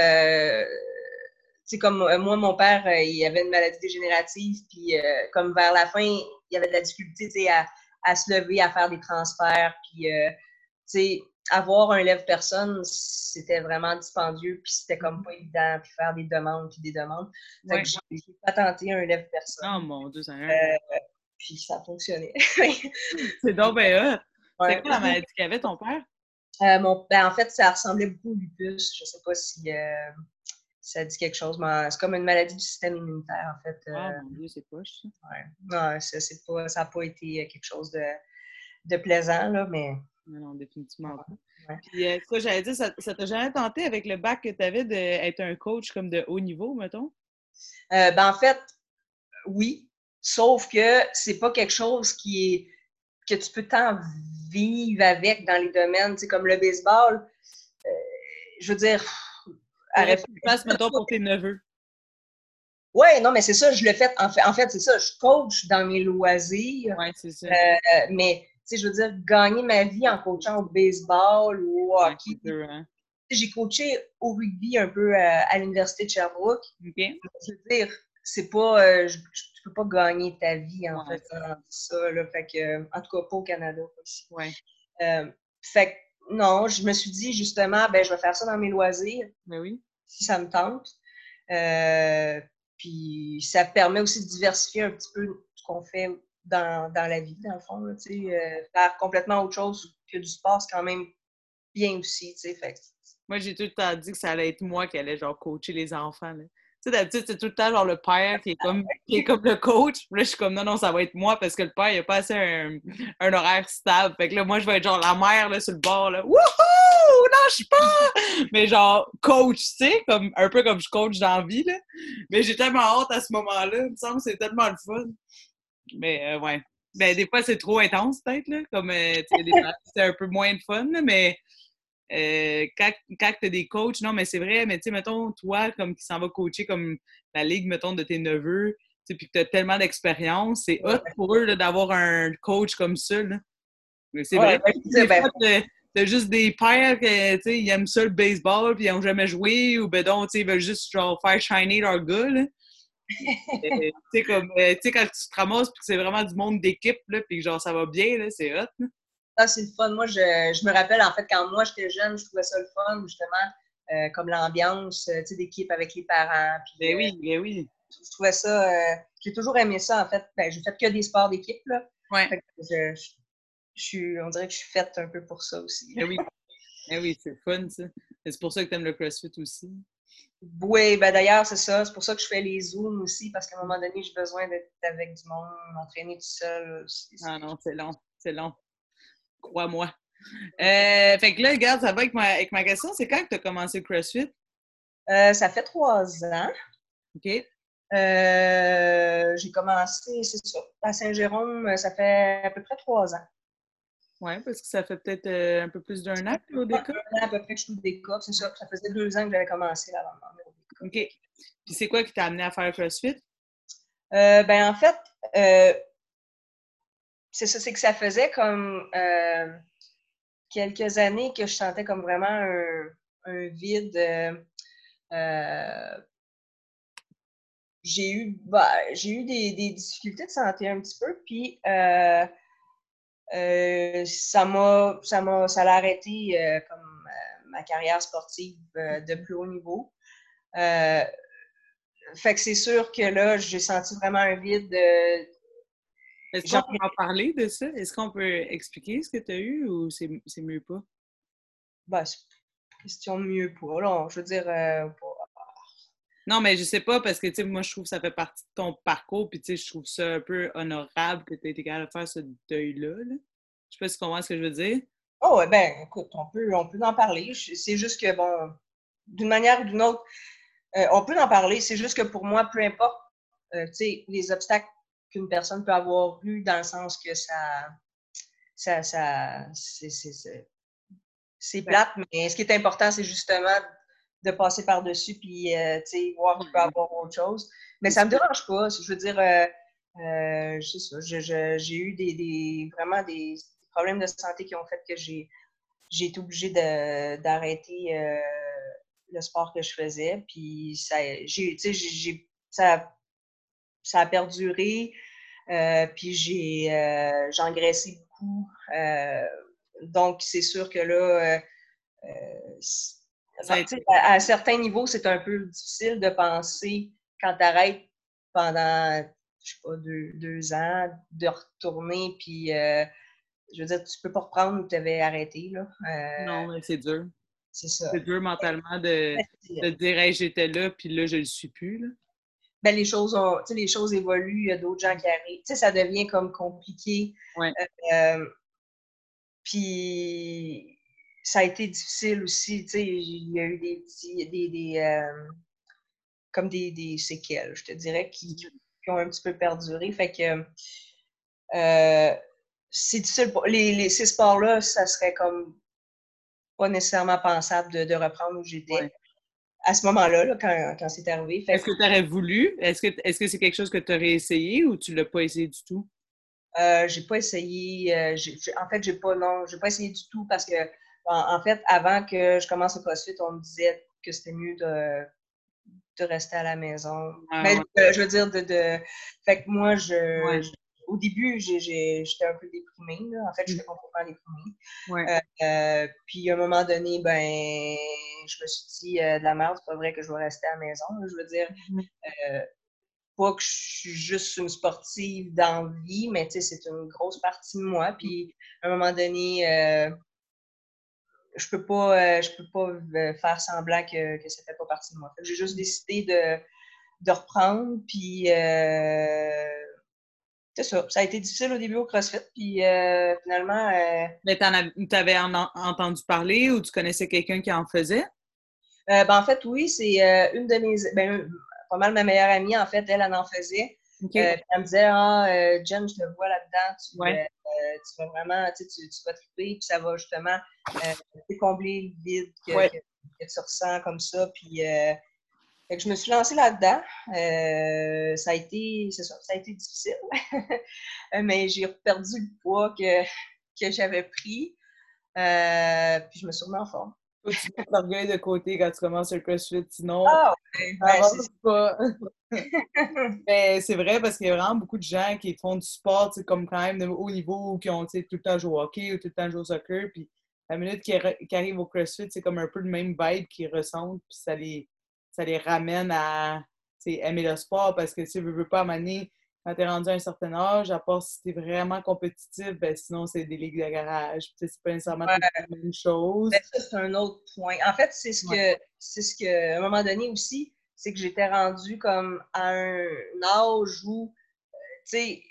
[1.64, 5.02] sais, comme euh, moi, mon père, euh, il avait une maladie dégénérative, puis euh,
[5.32, 7.66] comme vers la fin, il y avait de la difficulté, à,
[8.04, 10.10] à se lever, à faire des transferts, puis, tu
[10.86, 16.24] sais, avoir un lève-personne, c'était vraiment dispendieux, puis c'était comme pas évident, puis faire des
[16.24, 17.30] demandes, puis des demandes.
[17.64, 17.82] Ouais.
[17.82, 20.34] que j'ai j'ai patenté un lève-personne, Oh mon Dieu, ça
[21.38, 22.32] puis ça fonctionnait.
[23.42, 24.18] C'est donc ben hot.
[24.60, 24.74] Ouais.
[24.74, 26.02] C'est quoi la maladie qu'avait ton père?
[26.62, 28.96] Euh, mon, ben, en fait, ça ressemblait beaucoup au lupus.
[28.98, 30.10] Je sais pas si euh,
[30.84, 33.80] ça dit quelque chose, mais c'est comme une maladie du système immunitaire, en fait.
[33.88, 34.90] Euh, Ah mon Dieu, c'est poche.
[35.02, 35.28] ça.
[35.30, 35.44] ouais.
[35.70, 38.04] Non, ça c'est pas, ça n'a pas été euh, quelque chose de,
[38.84, 39.94] de plaisant, là, mais
[40.26, 41.24] Non, non, définitivement pas.
[41.70, 41.78] Ouais.
[41.90, 44.84] Puis, euh, quoi, j'allais dire, ça t'a jamais tenté avec le bac que tu avais
[44.84, 47.12] d'être un coach comme de haut niveau, mettons?
[47.92, 48.60] Euh, ben, en fait,
[49.46, 49.88] oui.
[50.20, 52.68] Sauf que c'est pas quelque chose qui est
[53.26, 53.98] que tu peux tant
[54.50, 57.26] vivent avec dans les domaines, comme le baseball.
[57.86, 57.90] Euh,
[58.60, 59.02] je veux dire.
[59.94, 60.24] Arrête.
[60.42, 61.60] Passe, mettons, pour tes neveux.
[62.94, 64.08] Oui, non, mais c'est ça, je le fais.
[64.18, 66.94] En fait, en fait c'est ça, je coach dans mes loisirs.
[66.98, 67.48] Oui, c'est ça.
[67.48, 71.92] Euh, mais, tu sais, je veux dire, gagner ma vie en coachant au baseball ou
[71.92, 72.38] au hockey.
[72.46, 72.86] Hein.
[73.30, 76.64] J'ai coaché au rugby un peu à, l'Université de Sherbrooke.
[76.86, 76.94] OK.
[76.96, 79.08] Je veux dire, c'est pas.
[79.08, 79.18] je,
[79.64, 82.10] peux pas gagner ta vie, en fait, en ça.
[82.12, 84.26] Là, fait que, en tout cas, pas au Canada aussi.
[84.30, 84.52] Ouais.
[85.02, 85.26] Euh,
[85.62, 85.96] fait que,
[86.30, 89.28] non, je me suis dit, justement, ben, je vais faire ça dans mes loisirs.
[89.46, 89.82] Ben oui.
[90.06, 90.88] Si ça me tente.
[91.50, 92.40] Euh,
[92.76, 96.08] puis, ça permet aussi de diversifier un petit peu ce qu'on fait
[96.44, 97.78] dans, dans, la vie, dans le fond.
[97.78, 101.06] Là, euh, faire complètement autre chose que du sport, c'est quand même
[101.74, 102.34] bien aussi.
[102.38, 102.74] Fait.
[103.28, 105.72] Moi, j'ai tout le temps dit que ça allait être moi qui allait genre coacher
[105.72, 106.32] les enfants.
[106.32, 106.44] Là
[106.84, 109.42] sais, d'habitude, c'est tout le temps genre le père qui est comme, qui est comme
[109.44, 110.06] le coach.
[110.10, 111.90] Puis là, je suis comme, non, non, ça va être moi parce que le père,
[111.92, 112.78] il a pas assez un,
[113.20, 114.14] un, horaire stable.
[114.16, 116.24] Fait que là, moi, je vais être genre la mère là, sur le bord, là.
[116.24, 116.34] Wouhou!
[117.32, 118.12] Lâche pas!
[118.52, 121.78] Mais genre, coach, tu sais, comme, un peu comme je coach dans la vie, là.
[122.30, 123.86] Mais j'ai tellement hâte à ce moment-là.
[123.86, 125.04] Il me semble que c'est tellement le fun.
[125.96, 126.62] Mais, euh, ouais.
[126.94, 128.60] Ben, des fois, c'est trop intense, peut-être, là.
[128.72, 129.22] Comme, euh,
[129.94, 131.36] c'est un peu moins de fun, là, mais
[132.12, 135.32] euh, quand, quand tu as des coachs, non, mais c'est vrai, mais tu sais, mettons,
[135.32, 136.96] toi, comme qui s'en va coacher comme
[137.34, 141.34] la ligue, mettons, de tes neveux, puis que tu as tellement d'expérience, c'est hot pour
[141.34, 143.22] eux d'avoir un coach comme ça.
[143.22, 143.38] Là.
[144.12, 145.62] Mais c'est vrai, ben,
[145.94, 149.78] t'as juste des pères qui ils aiment ça le baseball, puis ils n'ont jamais joué,
[149.78, 152.28] ou ben donc, ils veulent juste genre, faire shiner leur gars.
[152.28, 152.46] Là.
[153.08, 153.16] tu
[154.14, 156.60] sais, comme, euh, tu sais, quand tu te ramasses, puis que c'est vraiment du monde
[156.60, 158.66] d'équipe, puis que genre, ça va bien, là, c'est hot.
[158.78, 158.86] Là.
[159.36, 159.90] Ah, c'est le fun.
[159.94, 162.66] Moi, je, je, me rappelle, en fait, quand moi, j'étais jeune, je trouvais ça le
[162.74, 163.50] fun, justement,
[163.92, 166.58] euh, comme l'ambiance, euh, tu sais, d'équipe avec les parents.
[166.64, 167.68] Puis, ben oui, ben oui.
[167.90, 168.68] Je trouvais ça...
[168.68, 170.24] Euh, j'ai toujours aimé ça, en fait.
[170.36, 171.88] Ben, j'ai fait que des sports d'équipe, là.
[172.10, 172.28] Ouais.
[172.58, 175.94] je, je, suis, on dirait que je suis faite un peu pour ça aussi.
[175.94, 176.16] Ben oui.
[176.88, 177.84] Ben oui, c'est fun, ça.
[178.26, 179.72] C'est pour ça que tu aimes le CrossFit aussi.
[180.60, 181.84] Oui, ben d'ailleurs, c'est ça.
[181.84, 184.12] C'est pour ça que je fais les Zooms aussi, parce qu'à un moment donné, j'ai
[184.12, 186.86] besoin d'être avec du monde, m'entraîner tout seul.
[187.24, 187.92] Ah non, c'est long.
[188.18, 188.52] C'est long
[189.44, 189.92] crois-moi.
[190.60, 192.92] Euh, fait que là, regarde, ça va avec ma, avec ma question.
[192.94, 194.32] C'est quand que tu as commencé le CrossFit?
[195.10, 196.50] Euh, ça fait trois ans.
[197.16, 197.46] OK.
[197.92, 203.26] Euh, j'ai commencé, c'est ça, à Saint-Jérôme, ça fait à peu près trois ans.
[204.20, 206.92] Oui, parce que ça fait peut-être un peu plus d'un an au DECA.
[206.92, 208.52] Un an à peu près que je suis au c'est ça.
[208.56, 210.02] Ça faisait deux ans que j'avais commencé là
[210.80, 210.92] OK.
[210.92, 213.22] Puis c'est quoi qui t'a amené à faire CrossFit?
[214.10, 214.96] ben en fait,
[217.34, 219.52] c'est ça, c'est que ça faisait comme euh,
[220.50, 222.28] quelques années que je sentais comme vraiment
[223.26, 223.96] un, vide.
[223.96, 224.34] Euh,
[225.12, 225.98] euh,
[227.82, 231.58] j'ai eu, bah, j'ai eu des, difficultés de santé un petit peu, puis
[234.06, 236.38] ça m'a, ça m'a, ça l'a arrêté
[236.70, 237.04] comme
[237.46, 239.92] ma carrière sportive de plus haut niveau.
[240.54, 241.10] fait
[242.22, 244.72] que c'est sûr que là, j'ai senti vraiment un vide
[246.34, 247.68] est-ce qu'on peut en parler de ça?
[247.68, 250.82] Est-ce qu'on peut expliquer ce que tu as eu ou c'est mieux pas?
[251.86, 252.18] Ben, c'est
[252.82, 253.80] question de mieux pas.
[253.80, 254.88] Là, je veux dire, euh,
[256.26, 258.10] Non, mais je sais pas parce que, tu sais, moi, je trouve que ça fait
[258.10, 261.46] partie de ton parcours, puis, tu sais, je trouve ça un peu honorable que tu
[261.46, 262.96] aies été capable de faire ce deuil-là.
[263.70, 264.80] Je sais pas si tu comprends ce que je veux dire.
[265.20, 267.32] Oh, ouais, ben, écoute, on peut, on peut en parler.
[267.34, 268.52] C'est juste que, bon,
[269.06, 270.02] d'une manière ou d'une autre,
[270.76, 271.60] euh, on peut en parler.
[271.60, 272.98] C'est juste que pour moi, peu importe,
[273.54, 274.66] euh, tu sais, les obstacles
[275.14, 277.68] qu'une personne peut avoir eu dans le sens que ça,
[278.56, 279.46] ça, ça
[281.38, 283.60] c'est plate, mais ce qui est important, c'est justement
[284.24, 285.78] de passer par-dessus puis euh,
[286.16, 287.48] voir qu'il peut avoir autre chose.
[287.80, 288.68] Mais ça ne me dérange pas.
[288.70, 289.46] Je veux dire, euh,
[290.00, 293.36] euh j'ai eu des, des, vraiment des
[293.72, 295.28] problèmes de santé qui ont fait que j'ai
[296.00, 298.20] été obligée d'arrêter euh,
[299.12, 300.24] le sport que je faisais.
[300.26, 300.96] Puis ça,
[301.26, 302.90] j'ai, ça,
[303.82, 304.94] ça a perduré.
[305.50, 308.48] Euh, puis j'ai euh, engraissé beaucoup.
[308.74, 309.26] Euh,
[309.82, 311.40] donc, c'est sûr que là,
[313.88, 317.82] à, certains niveaux, c'est un peu difficile de penser quand tu arrêtes
[318.32, 319.02] pendant,
[319.44, 324.64] je sais pas, deux, ans, de retourner, puis je veux dire, tu peux pas reprendre
[324.64, 325.50] où tu avais arrêté.
[325.52, 325.66] Là.
[326.24, 327.06] non, mais c'est dur.
[327.52, 327.88] C'est ça.
[327.92, 329.16] C'est dur mentalement de,
[329.50, 331.78] de dire j'étais là, puis là, je le suis plus.
[331.78, 331.88] Là
[332.64, 335.42] ben, les, choses ont, les choses évoluent, il y a d'autres gens qui arrivent.
[335.44, 337.12] ça devient comme compliqué.
[337.92, 338.26] Euh,
[339.44, 340.78] puis
[341.22, 342.64] ça a été difficile aussi.
[342.72, 343.84] Il y a eu des,
[344.30, 345.28] des, des euh,
[346.32, 348.48] comme des, des, séquelles, je te dirais, qui, qui,
[348.88, 349.92] ont un petit peu perduré.
[349.92, 350.42] Fait que
[351.54, 352.16] euh,
[352.70, 353.30] c'est difficile.
[353.30, 355.54] Pour, les, ces sports-là, ça serait comme
[356.56, 358.90] pas nécessairement pensable de, reprendre où j'étais.
[359.64, 361.44] À ce moment-là, quand, quand c'est arrivé.
[361.48, 362.54] Est-ce que tu aurais voulu?
[362.60, 365.22] Est-ce que est-ce que c'est quelque chose que tu aurais essayé ou tu l'as pas
[365.22, 365.88] essayé du tout?
[366.58, 367.94] Euh, j'ai pas essayé.
[367.96, 368.16] Euh,
[368.60, 370.54] en fait, j'ai pas non, j'ai pas essayé du tout parce que
[371.06, 375.04] en, fait, avant que je commence le CrossFit, on me disait que c'était mieux de,
[375.98, 377.12] de rester à la maison.
[377.30, 378.78] Ah Mais euh, je veux dire de, de,
[379.24, 380.50] Fait que moi, je,
[380.86, 383.10] au début, j'étais un peu déprimée.
[383.10, 383.30] Là.
[383.30, 383.66] En fait, j'étais mmh.
[383.66, 384.56] complètement déprimée.
[384.88, 385.22] Ouais.
[385.42, 387.76] Euh, puis à un moment donné, ben,
[388.26, 390.52] je me suis dit de la merde, c'est pas vrai que je vais rester à
[390.52, 390.84] la maison.
[391.08, 391.80] Je veux dire, mmh
[393.16, 397.94] pas que je suis juste une sportive d'envie, mais c'est une grosse partie de moi.
[397.98, 399.90] Puis à un moment donné, euh,
[401.36, 404.66] je peux pas, euh, je peux pas euh, faire semblant que, que ça fait pas
[404.66, 405.12] partie de moi.
[405.22, 406.42] J'ai juste décidé de,
[407.02, 407.78] de reprendre.
[407.86, 408.24] Puis
[410.54, 410.86] c'est ça.
[410.88, 412.18] Ça a été difficile au début au CrossFit.
[412.34, 412.62] Puis
[413.24, 413.70] finalement.
[414.24, 418.04] Mais tu avais entendu parler ou tu connaissais quelqu'un qui en faisait?
[418.86, 420.76] ben, en fait, oui, c'est une de mes.
[420.94, 421.28] Ben,
[421.70, 423.78] pas mal ma meilleure amie, en fait, elle, elle en faisait.
[424.02, 427.24] Euh, elle me disait, ah, euh, Jen, je te vois là-dedans, tu, euh,
[427.88, 430.36] tu, vas vraiment, tu, tu, vas triper, puis ça va justement
[431.40, 434.28] combler le vide que, tu ressens comme ça.
[434.34, 434.62] Puis,
[435.68, 436.80] fait que je me suis lancée là-dedans.
[438.16, 439.96] ça a été, ça, ça a été difficile.
[441.22, 443.02] Mais j'ai perdu le poids que,
[443.60, 444.56] que j'avais pris.
[445.14, 446.92] puis je me suis remis en forme.
[447.24, 451.70] tu mets l'orgueil de côté quand tu commences le CrossFit, sinon, ah, ben.
[453.26, 456.12] Mais c'est vrai parce qu'il y a vraiment beaucoup de gens qui font du sport,
[456.26, 458.98] comme quand même de haut niveau, qui ont tout le temps joué au hockey ou
[458.98, 460.10] tout le temps joué au soccer, puis
[460.50, 461.00] la minute qu'ils
[461.32, 464.68] arrivent au CrossFit, c'est comme un peu le même vibe qu'ils ressentent, puis ça les,
[465.14, 466.44] ça les ramène à
[466.86, 469.10] aimer le sport parce que tu ne veux pas amener
[469.44, 472.52] quand tu es rendu à un certain âge, à part si tu es vraiment compétitif,
[472.58, 474.32] ben sinon, c'est des ligues de garage.
[474.36, 475.18] C'est pas nécessairement la
[475.50, 476.30] même chose.
[476.30, 477.56] Ben, ça, c'est un autre point.
[477.66, 480.98] En fait, c'est ce que, c'est ce que, à un moment donné aussi, c'est que
[480.98, 482.86] j'étais rendue comme à un
[483.22, 484.14] âge où,
[484.54, 485.22] euh, tu sais,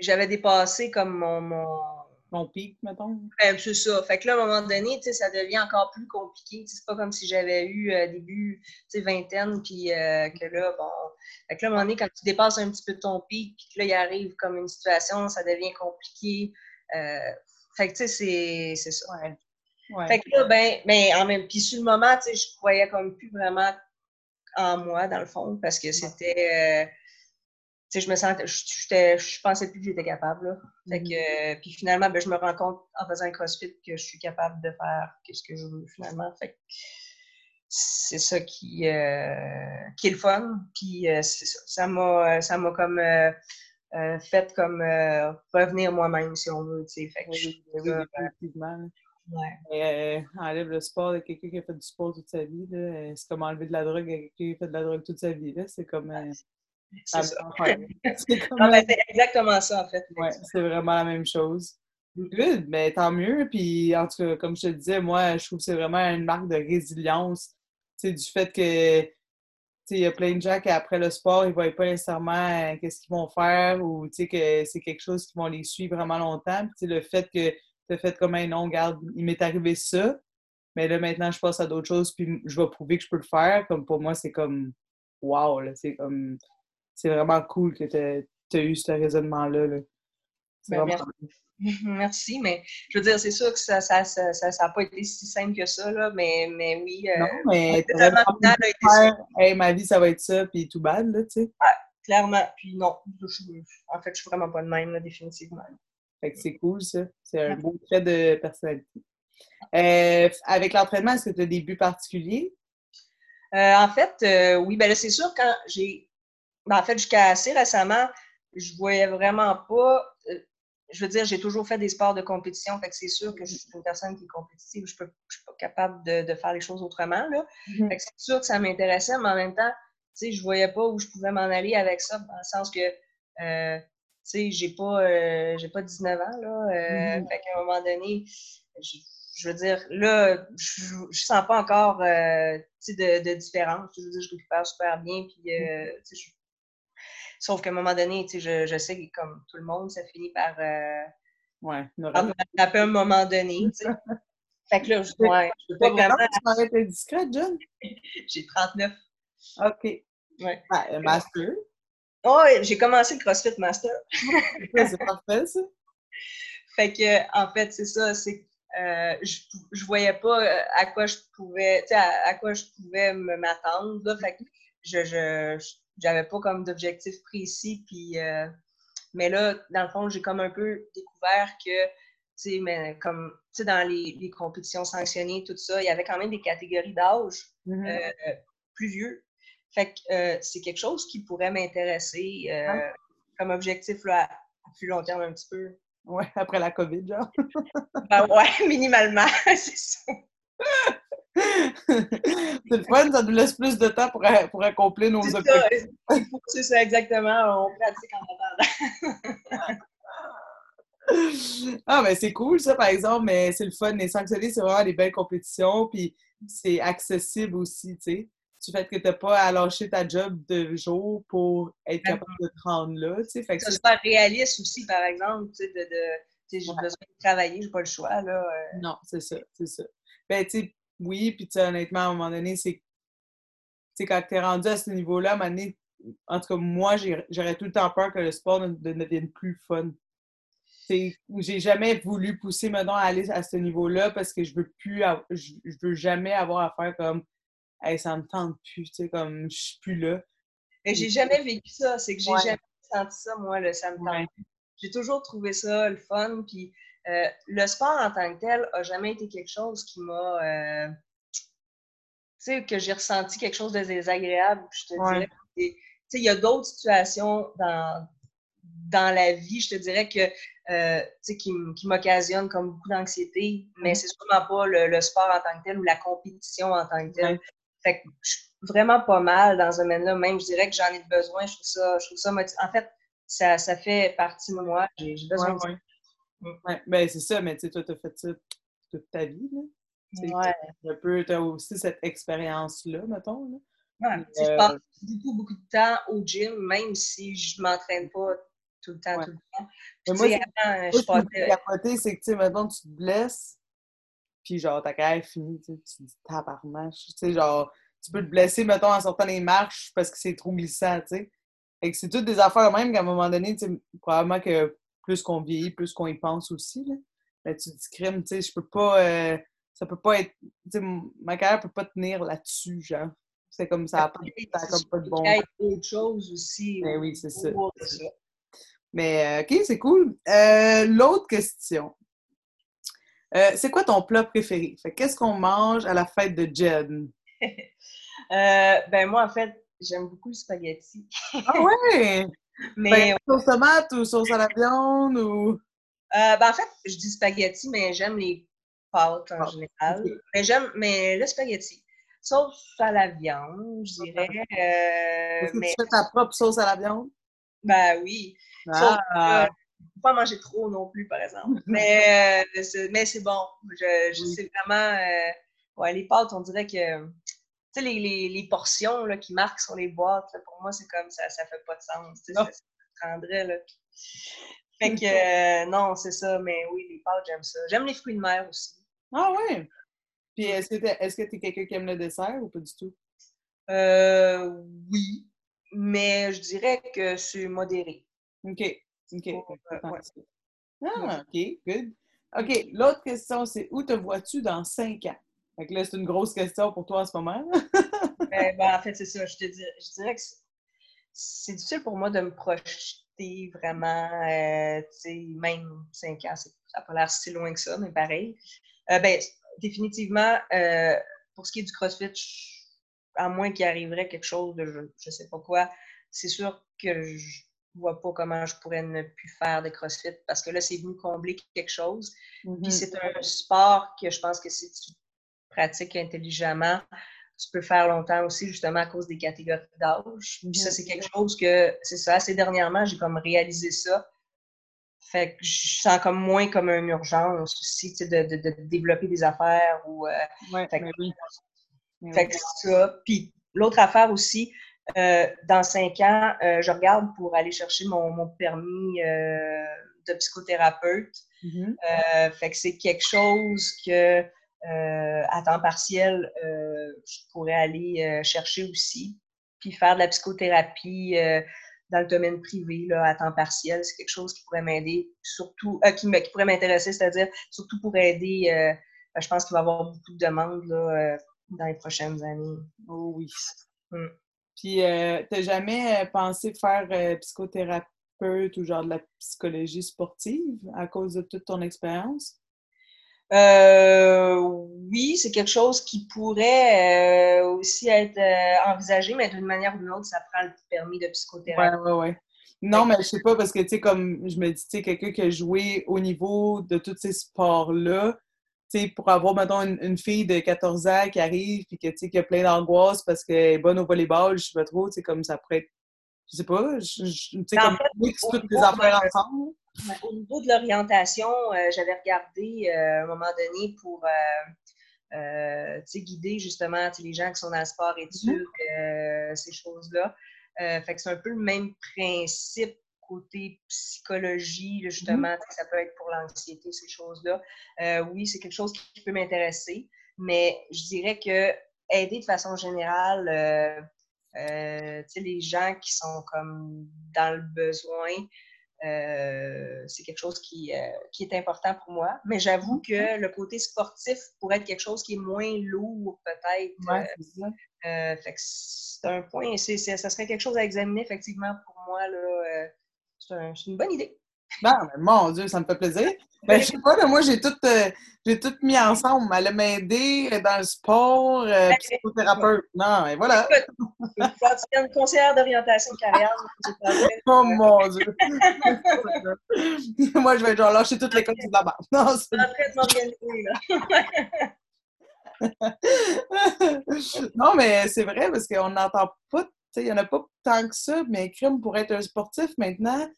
[0.00, 1.78] j'avais dépassé comme mon, mon
[2.32, 3.18] mon pic, mettons.
[3.38, 4.02] Ben, c'est ça.
[4.04, 6.64] Fait que là, à un moment donné, ça devient encore plus compliqué.
[6.66, 8.62] C'est pas comme si j'avais eu euh, début,
[8.94, 10.90] vingtaine, puis euh, que là, bon.
[11.48, 13.56] Fait que là, à un moment donné, quand tu dépasses un petit peu ton pic,
[13.56, 16.52] puis que là, il arrive comme une situation, ça devient compliqué.
[16.94, 17.32] Euh,
[17.76, 19.06] fait que, tu sais, c'est ça.
[19.90, 20.06] Ouais.
[20.06, 22.88] Fait que là, ben, ben, en même puis sur le moment, tu sais, je croyais
[22.88, 23.74] comme plus vraiment
[24.56, 26.90] en moi, dans le fond, parce que c'était
[27.92, 30.46] je me sentais, je, je pensais plus que j'étais capable.
[30.46, 30.56] Là.
[30.88, 33.96] Fait que, mmh puis finalement, ben, je me rends compte en faisant un CrossFit que
[33.96, 36.32] je suis capable de faire ce que je veux finalement.
[36.38, 36.56] Fait
[37.70, 40.60] c'est ça qui, euh, qui est le fun.
[40.74, 41.86] Puis euh, ça.
[41.86, 43.30] m'a, ça m'a comme euh,
[44.18, 44.82] fait comme
[45.54, 46.84] revenir moi-même, si on veut.
[46.92, 47.64] Fait que oui.
[49.72, 50.26] Ouais.
[50.40, 52.66] enlève le sport de quelqu'un qui a fait du sport toute sa vie.
[53.14, 55.18] C'est comme enlever de la drogue à quelqu'un qui a fait de la drogue toute
[55.18, 55.54] sa vie.
[55.68, 56.12] C'est comme.
[57.04, 60.04] C'est exactement ça, en fait.
[60.16, 61.76] Ouais, c'est vraiment la même chose.
[62.16, 63.48] Good, mais tant mieux.
[63.50, 66.24] Puis, en tout cas, comme je te disais, moi, je trouve que c'est vraiment une
[66.24, 67.54] marque de résilience.
[68.00, 69.08] Tu du fait que,
[69.92, 72.32] il y a plein de gens qui, après le sport, ils ne voient pas nécessairement
[72.32, 76.18] euh, qu'est-ce qu'ils vont faire ou, que c'est quelque chose qui vont les suivre vraiment
[76.18, 76.68] longtemps.
[76.76, 80.16] Puis, le fait que tu as fait comme un non, regarde, il m'est arrivé ça,
[80.76, 83.16] mais là, maintenant, je passe à d'autres choses, puis je vais prouver que je peux
[83.16, 83.66] le faire.
[83.66, 84.72] Comme pour moi, c'est comme,
[85.22, 86.38] wow, c'est comme
[87.00, 89.80] c'est vraiment cool que tu aies eu ce raisonnement-là.
[90.68, 90.86] Ben,
[91.84, 92.40] merci.
[92.40, 95.26] mais je veux dire, c'est sûr que ça n'a ça, ça, ça, pas été si
[95.26, 97.08] simple que ça, là, mais, mais oui.
[97.08, 97.84] Euh, non, mais
[99.38, 101.50] hey, ma vie, ça va être ça, puis tout bad, là, tu sais.
[102.04, 102.46] clairement.
[102.58, 102.96] Puis non,
[103.88, 105.62] en fait, je suis vraiment pas de même, là, définitivement.
[106.20, 107.06] Fait que c'est cool, ça.
[107.24, 109.02] C'est un beau trait de personnalité.
[109.74, 112.54] Euh, avec l'entraînement, est-ce que tu as des buts particuliers?
[113.54, 116.09] Euh, en fait, oui, ben là, c'est sûr, quand j'ai
[116.66, 118.08] ben, en fait, jusqu'à assez récemment,
[118.54, 120.14] je voyais vraiment pas.
[120.30, 120.38] Euh,
[120.92, 123.44] je veux dire, j'ai toujours fait des sports de compétition, fait que c'est sûr que
[123.44, 126.60] je suis une personne qui est compétitive, je ne suis pas capable de, faire les
[126.60, 127.28] choses autrement.
[127.30, 127.46] Là.
[127.68, 127.88] Mm-hmm.
[127.88, 130.66] Fait que c'est sûr que ça m'intéressait, mais en même temps, tu sais, je voyais
[130.66, 133.84] pas où je pouvais m'en aller avec ça, dans le sens que, euh, tu
[134.24, 136.66] sais, j'ai pas, euh, j'ai pas 19 ans, là.
[136.72, 137.28] Mm-hmm.
[137.28, 138.24] Fait qu'à un moment donné,
[138.82, 143.90] je, veux dire, là, je, ne sens pas encore, de, de, différence.
[143.96, 146.30] Je veux dire, je récupère super bien, puis, mm-hmm.
[147.40, 149.90] Sauf qu'à un moment donné, tu sais, je, je, sais que comme tout le monde,
[149.90, 151.02] ça finit par, euh,
[151.62, 151.88] ouais,
[152.58, 153.60] à un moment donné.
[153.70, 153.88] Tu sais.
[154.70, 156.16] fait que là, je, ouais, je peux pas vraiment.
[156.58, 157.56] Tu été discrète, John?
[158.28, 158.92] J'ai 39.
[159.64, 159.84] OK.
[160.40, 160.62] Ouais.
[160.70, 161.48] Ben, master.
[162.24, 163.90] Oh, j'ai commencé le CrossFit Master.
[164.74, 165.60] c'est parfait, ça.
[166.76, 168.46] fait que, en fait, c'est ça, c'est
[168.78, 169.38] euh, je,
[169.72, 174.18] je voyais pas euh, à quoi je pouvais, à, à quoi je pouvais m'attendre.
[174.20, 174.44] Fait que
[174.82, 177.84] je, je, j'avais pas comme d'objectif précis.
[177.86, 178.46] Puis, euh,
[179.14, 181.92] mais là, dans le fond, j'ai comme un peu découvert que, tu
[182.36, 186.04] sais, mais comme, tu sais, dans les, les, compétitions sanctionnées, tout ça, il y avait
[186.04, 188.12] quand même des catégories d'âge mm-hmm.
[188.74, 189.24] plus vieux.
[189.72, 192.92] Fait que c'est quelque chose qui pourrait m'intéresser ah.
[193.38, 195.76] comme objectif là, à plus long terme un petit peu.
[196.04, 197.30] Ouais, après la COVID, genre.
[198.10, 200.12] ben ouais, minimalement, c'est ça.
[201.36, 205.88] C'est le fun, ça nous laisse plus de temps pour, pour accomplir nos objectifs.
[206.48, 207.66] C'est ça, exactement.
[207.66, 208.24] On pratique en
[209.58, 209.78] attendant.
[211.86, 213.92] ah, mais c'est cool, ça, par exemple, mais c'est le fun.
[213.92, 216.14] Les sanctionnés, c'est vraiment des belles compétitions, puis
[216.48, 218.28] c'est accessible aussi, tu sais
[218.60, 222.12] du fait que tu n'as pas à lâcher ta job de jour pour être ben
[222.12, 223.16] capable de te rendre là.
[223.32, 226.00] Fait que c'est pas réaliste aussi, par exemple, de, de
[226.52, 228.22] j'ai besoin de travailler, j'ai pas le choix.
[228.22, 228.78] Là, euh.
[228.82, 229.84] Non, c'est ça, c'est ça.
[230.28, 232.82] Ben, tu sais, oui, puis honnêtement, à un moment donné, c'est
[234.06, 235.76] quand tu es rendu à ce niveau-là, à un moment donné,
[236.26, 236.96] en tout cas, moi,
[237.28, 239.92] j'aurais tout le temps peur que le sport ne, devienne plus fun.
[240.88, 245.02] J'ai jamais voulu pousser maintenant à aller à ce niveau-là parce que je veux plus,
[245.30, 247.24] je, je veux jamais avoir à faire comme
[247.82, 250.22] hey, ça me tente plus, tu sais, comme je suis plus là.
[250.84, 252.58] Mais j'ai jamais vécu ça, c'est que j'ai jamais
[252.92, 254.28] senti ça, moi, le ça me tente
[254.82, 256.72] J'ai toujours trouvé ça le fun, puis
[257.10, 260.42] euh, le sport en tant que tel a jamais été quelque chose qui m'a.
[260.42, 260.88] Euh,
[261.34, 261.42] tu
[262.38, 265.28] sais, que j'ai ressenti quelque chose de désagréable, je te dirais.
[265.56, 265.74] Tu
[266.08, 268.08] sais, il y a d'autres situations dans,
[268.62, 270.20] dans la vie, je te dirais que
[270.70, 273.94] euh, qui, qui m'occasionnent comme beaucoup d'anxiété, mais mm-hmm.
[273.94, 277.12] c'est sûrement pas le, sport en tant que tel ou la compétition en tant que
[277.12, 277.40] tel.
[277.82, 280.14] Fait que je suis vraiment pas mal dans ce domaine-là.
[280.14, 281.46] Même, je dirais que j'en ai besoin.
[281.46, 282.90] Je trouve ça, je trouve ça En fait,
[283.26, 284.86] ça, ça fait partie de moi.
[284.98, 285.76] J'ai besoin de ouais.
[286.86, 288.28] Ben, c'est ça, mais tu sais, toi, tu as fait ça
[288.90, 289.50] toute ta vie.
[289.52, 289.60] Là.
[290.22, 290.54] Ouais.
[290.90, 293.50] Un peu, aussi cette expérience-là, mettons.
[293.50, 293.58] Là.
[294.00, 298.10] Ouais, Je euh, passe beaucoup, beaucoup de temps au gym, même si je ne m'entraîne
[298.10, 298.34] pas
[298.82, 299.68] tout le temps, tout le temps.
[300.04, 301.24] Puis, moi, avant, je pense
[302.02, 303.58] c'est que, tu sais, maintenant, tu te blesses,
[304.42, 307.06] puis genre ta carrière est finie, tu te dis tabarnache.
[307.08, 307.70] Tu sais, genre,
[308.02, 311.08] tu peux te blesser, mettons, en sortant les marches parce que c'est trop glissant, tu
[311.08, 311.30] sais.
[311.82, 314.76] Et que c'est toutes des affaires même qu'à un moment donné, tu sais, probablement que
[315.02, 316.94] plus qu'on vieillit, plus qu'on y pense aussi, là.
[317.44, 319.00] Mais tu te dis crime, tu sais, je peux pas.
[319.00, 319.38] Euh,
[319.72, 320.32] ça peut pas être.
[320.40, 320.80] Tu sais,
[321.22, 323.08] ma carrière peut pas tenir là-dessus, genre.
[323.48, 324.20] C'est comme ça, pas,
[324.60, 325.22] ça comme pas de bon.
[325.24, 326.80] Il y a autre chose aussi.
[326.84, 327.50] Mais ben oui, c'est ça.
[328.92, 330.16] Mais, euh, OK, c'est cool.
[330.28, 331.94] Euh, l'autre question.
[333.34, 334.76] Euh, c'est quoi ton plat préféré?
[334.96, 337.08] Qu'est-ce qu'on mange à la fête de Jen?
[338.32, 341.04] Euh, ben moi, en fait, j'aime beaucoup le spaghetti.
[341.32, 342.26] ah ouais?
[342.76, 342.90] Mais...
[342.90, 345.60] Ben, sauce tomate ou sauce à la viande ou...
[346.16, 348.48] Euh, ben en fait, je dis spaghetti, mais j'aime les
[348.90, 350.04] pâtes en ah, général.
[350.34, 351.84] Mais j'aime, mais le spaghetti.
[352.20, 354.28] Sauce à la viande, je dirais.
[354.50, 357.08] Est-ce que tu fais ta propre sauce à la viande?
[357.62, 358.36] Ben oui.
[358.72, 359.48] Ah
[360.02, 361.62] pas manger trop non plus, par exemple.
[361.66, 363.46] Mais, euh, mais c'est bon.
[363.70, 364.96] Je, je sais vraiment.
[364.96, 365.30] Euh,
[365.76, 367.06] ouais, les pâtes, on dirait que.
[367.72, 370.88] Tu sais, les, les, les, portions là, qui marquent sur les boîtes, pour moi, c'est
[370.88, 372.22] comme ça, ça fait pas de sens.
[372.24, 372.50] Tu sais, ça,
[373.00, 373.54] prendrait, là.
[374.80, 376.38] Fait que, euh, non, c'est ça.
[376.38, 377.58] Mais oui, les pâtes, j'aime ça.
[377.68, 378.74] J'aime les fruits de mer aussi.
[379.12, 379.68] Ah ouais?
[380.34, 382.94] Puis est-ce que tu es, es quelqu'un qui aime le dessert ou pas du tout?
[383.70, 384.48] Euh,
[384.90, 385.28] oui.
[385.72, 388.04] Mais je dirais que c'est modéré.
[388.44, 388.62] OK.
[389.12, 389.28] OK.
[390.82, 391.92] Ah, OK, good.
[392.36, 395.18] OK, l'autre question, c'est où te vois-tu dans cinq ans?
[395.60, 397.46] Fait que là, c'est une grosse question pour toi en ce moment.
[398.30, 399.26] ben, ben, en fait, c'est ça.
[399.26, 400.20] Je te dis, je dirais que
[401.12, 406.48] c'est difficile pour moi de me projeter vraiment, euh, tu sais, même cinq ans, ça
[406.74, 408.38] n'a pas l'air si loin que ça, mais pareil.
[408.90, 409.20] Euh, ben,
[409.58, 410.96] définitivement, euh,
[411.34, 412.10] pour ce qui est du CrossFit,
[413.16, 415.70] à moins qu'il arriverait quelque chose de je ne sais pas quoi,
[416.10, 417.42] c'est sûr que je
[417.74, 420.96] vois pas comment je pourrais ne plus faire de CrossFit parce que là, c'est venu
[420.96, 422.14] combler quelque chose.
[422.40, 422.70] Puis mm-hmm.
[422.70, 424.92] c'est un sport que je pense que si tu
[425.50, 426.80] pratiques intelligemment,
[427.38, 430.40] tu peux faire longtemps aussi, justement à cause des catégories d'âge.
[430.42, 434.06] Puis ça, c'est quelque chose que, c'est ça, assez dernièrement, j'ai comme réalisé ça.
[435.00, 439.08] Fait que je sens comme moins comme une urgence aussi, tu sais, de, de, développer
[439.08, 440.06] des affaires ou...
[440.06, 440.12] Euh,
[440.68, 442.94] fait, que, fait que ça.
[443.04, 444.52] Puis l'autre affaire aussi,
[444.96, 449.64] euh, dans cinq ans, euh, je regarde pour aller chercher mon, permis euh,
[450.08, 451.14] de psychothérapeute.
[451.42, 452.32] Mm-hmm.
[452.32, 454.22] fait que c'est quelque chose que
[454.62, 459.18] à temps partiel, je pourrais aller chercher aussi,
[459.58, 461.16] puis faire de la psychothérapie
[461.90, 463.84] dans le domaine privé, là, à temps partiel.
[463.84, 468.48] C'est quelque chose qui pourrait m'aider, surtout, euh, qui, pourrait m'intéresser, c'est-à-dire surtout pour aider,
[468.48, 468.72] euh,
[469.14, 471.18] ben, je pense qu'il va y avoir beaucoup de demandes là,
[471.50, 472.58] dans les prochaines années.
[472.88, 473.28] Oh oui.
[473.90, 474.06] Mm.
[474.56, 481.14] Puis, tu n'as jamais pensé faire psychothérapeute ou genre de la psychologie sportive à cause
[481.14, 482.40] de toute ton expérience?
[483.32, 484.36] Euh,
[484.90, 489.78] oui, c'est quelque chose qui pourrait euh, aussi être euh, envisagé, mais d'une manière ou
[489.78, 491.76] d'une autre, ça prend le permis de psychothérapie.
[491.84, 492.14] Oui, oui, oui.
[492.62, 494.82] Non, mais je sais pas, parce que, tu sais, comme je me dis, tu sais,
[494.82, 498.18] quelqu'un qui a joué au niveau de tous ces sports-là,
[498.70, 501.96] tu sais, pour avoir, mettons, une, fille de 14 ans qui arrive, puis que, tu
[501.96, 504.88] sais, qui a plein d'angoisse parce qu'elle est bonne au volleyball, je sais pas trop,
[504.88, 505.70] tu sais, comme ça pourrait être,
[506.32, 507.78] je sais pas, tu sais, comme,
[508.30, 509.52] toutes les affaires ensemble.
[510.02, 514.04] Au niveau de l'orientation, euh, j'avais regardé euh, à un moment donné pour
[515.14, 519.36] euh, guider justement les gens qui sont dans le sport études, mm-hmm.
[519.36, 520.14] ces choses-là.
[520.58, 525.50] fait que c'est un peu le même principe côté psychologie, justement, mm-hmm.
[525.50, 527.42] ça peut être pour l'anxiété, ces choses-là.
[528.12, 529.88] oui, c'est quelque chose qui peut m'intéresser,
[530.18, 531.52] mais je dirais que
[531.92, 533.90] aider de façon générale,
[534.34, 538.10] les gens qui sont comme dans le besoin,
[538.82, 540.78] euh, c'est quelque chose qui, euh,
[541.12, 542.18] qui, est important pour moi.
[542.24, 546.74] Mais j'avoue que le côté sportif pourrait être quelque chose qui est moins lourd, peut-être.
[547.84, 552.00] Euh, c'est un point, c'est, ça serait quelque chose à examiner, effectivement, pour moi.
[553.18, 554.18] C'est, une bonne idée.
[554.62, 556.10] Ben, mon Dieu, ça me fait plaisir.
[556.42, 557.90] Ben, je sais pas, moi, j'ai tout, euh,
[558.24, 559.26] j'ai tout mis ensemble.
[559.36, 562.64] Elle m'aider dans le sport, euh, ben, psychothérapeute.
[562.74, 563.46] Non, et voilà.
[563.50, 566.34] Tu es une conseillère d'orientation de carrière.
[567.26, 568.16] oh mon Dieu!
[570.14, 572.36] moi, je vais genre lâcher toutes les codes de la bas Non, c'est
[577.34, 580.74] non, mais c'est vrai parce qu'on n'entend pas, il n'y en a pas tant que
[580.74, 583.08] ça, mais crime pour être un sportif maintenant,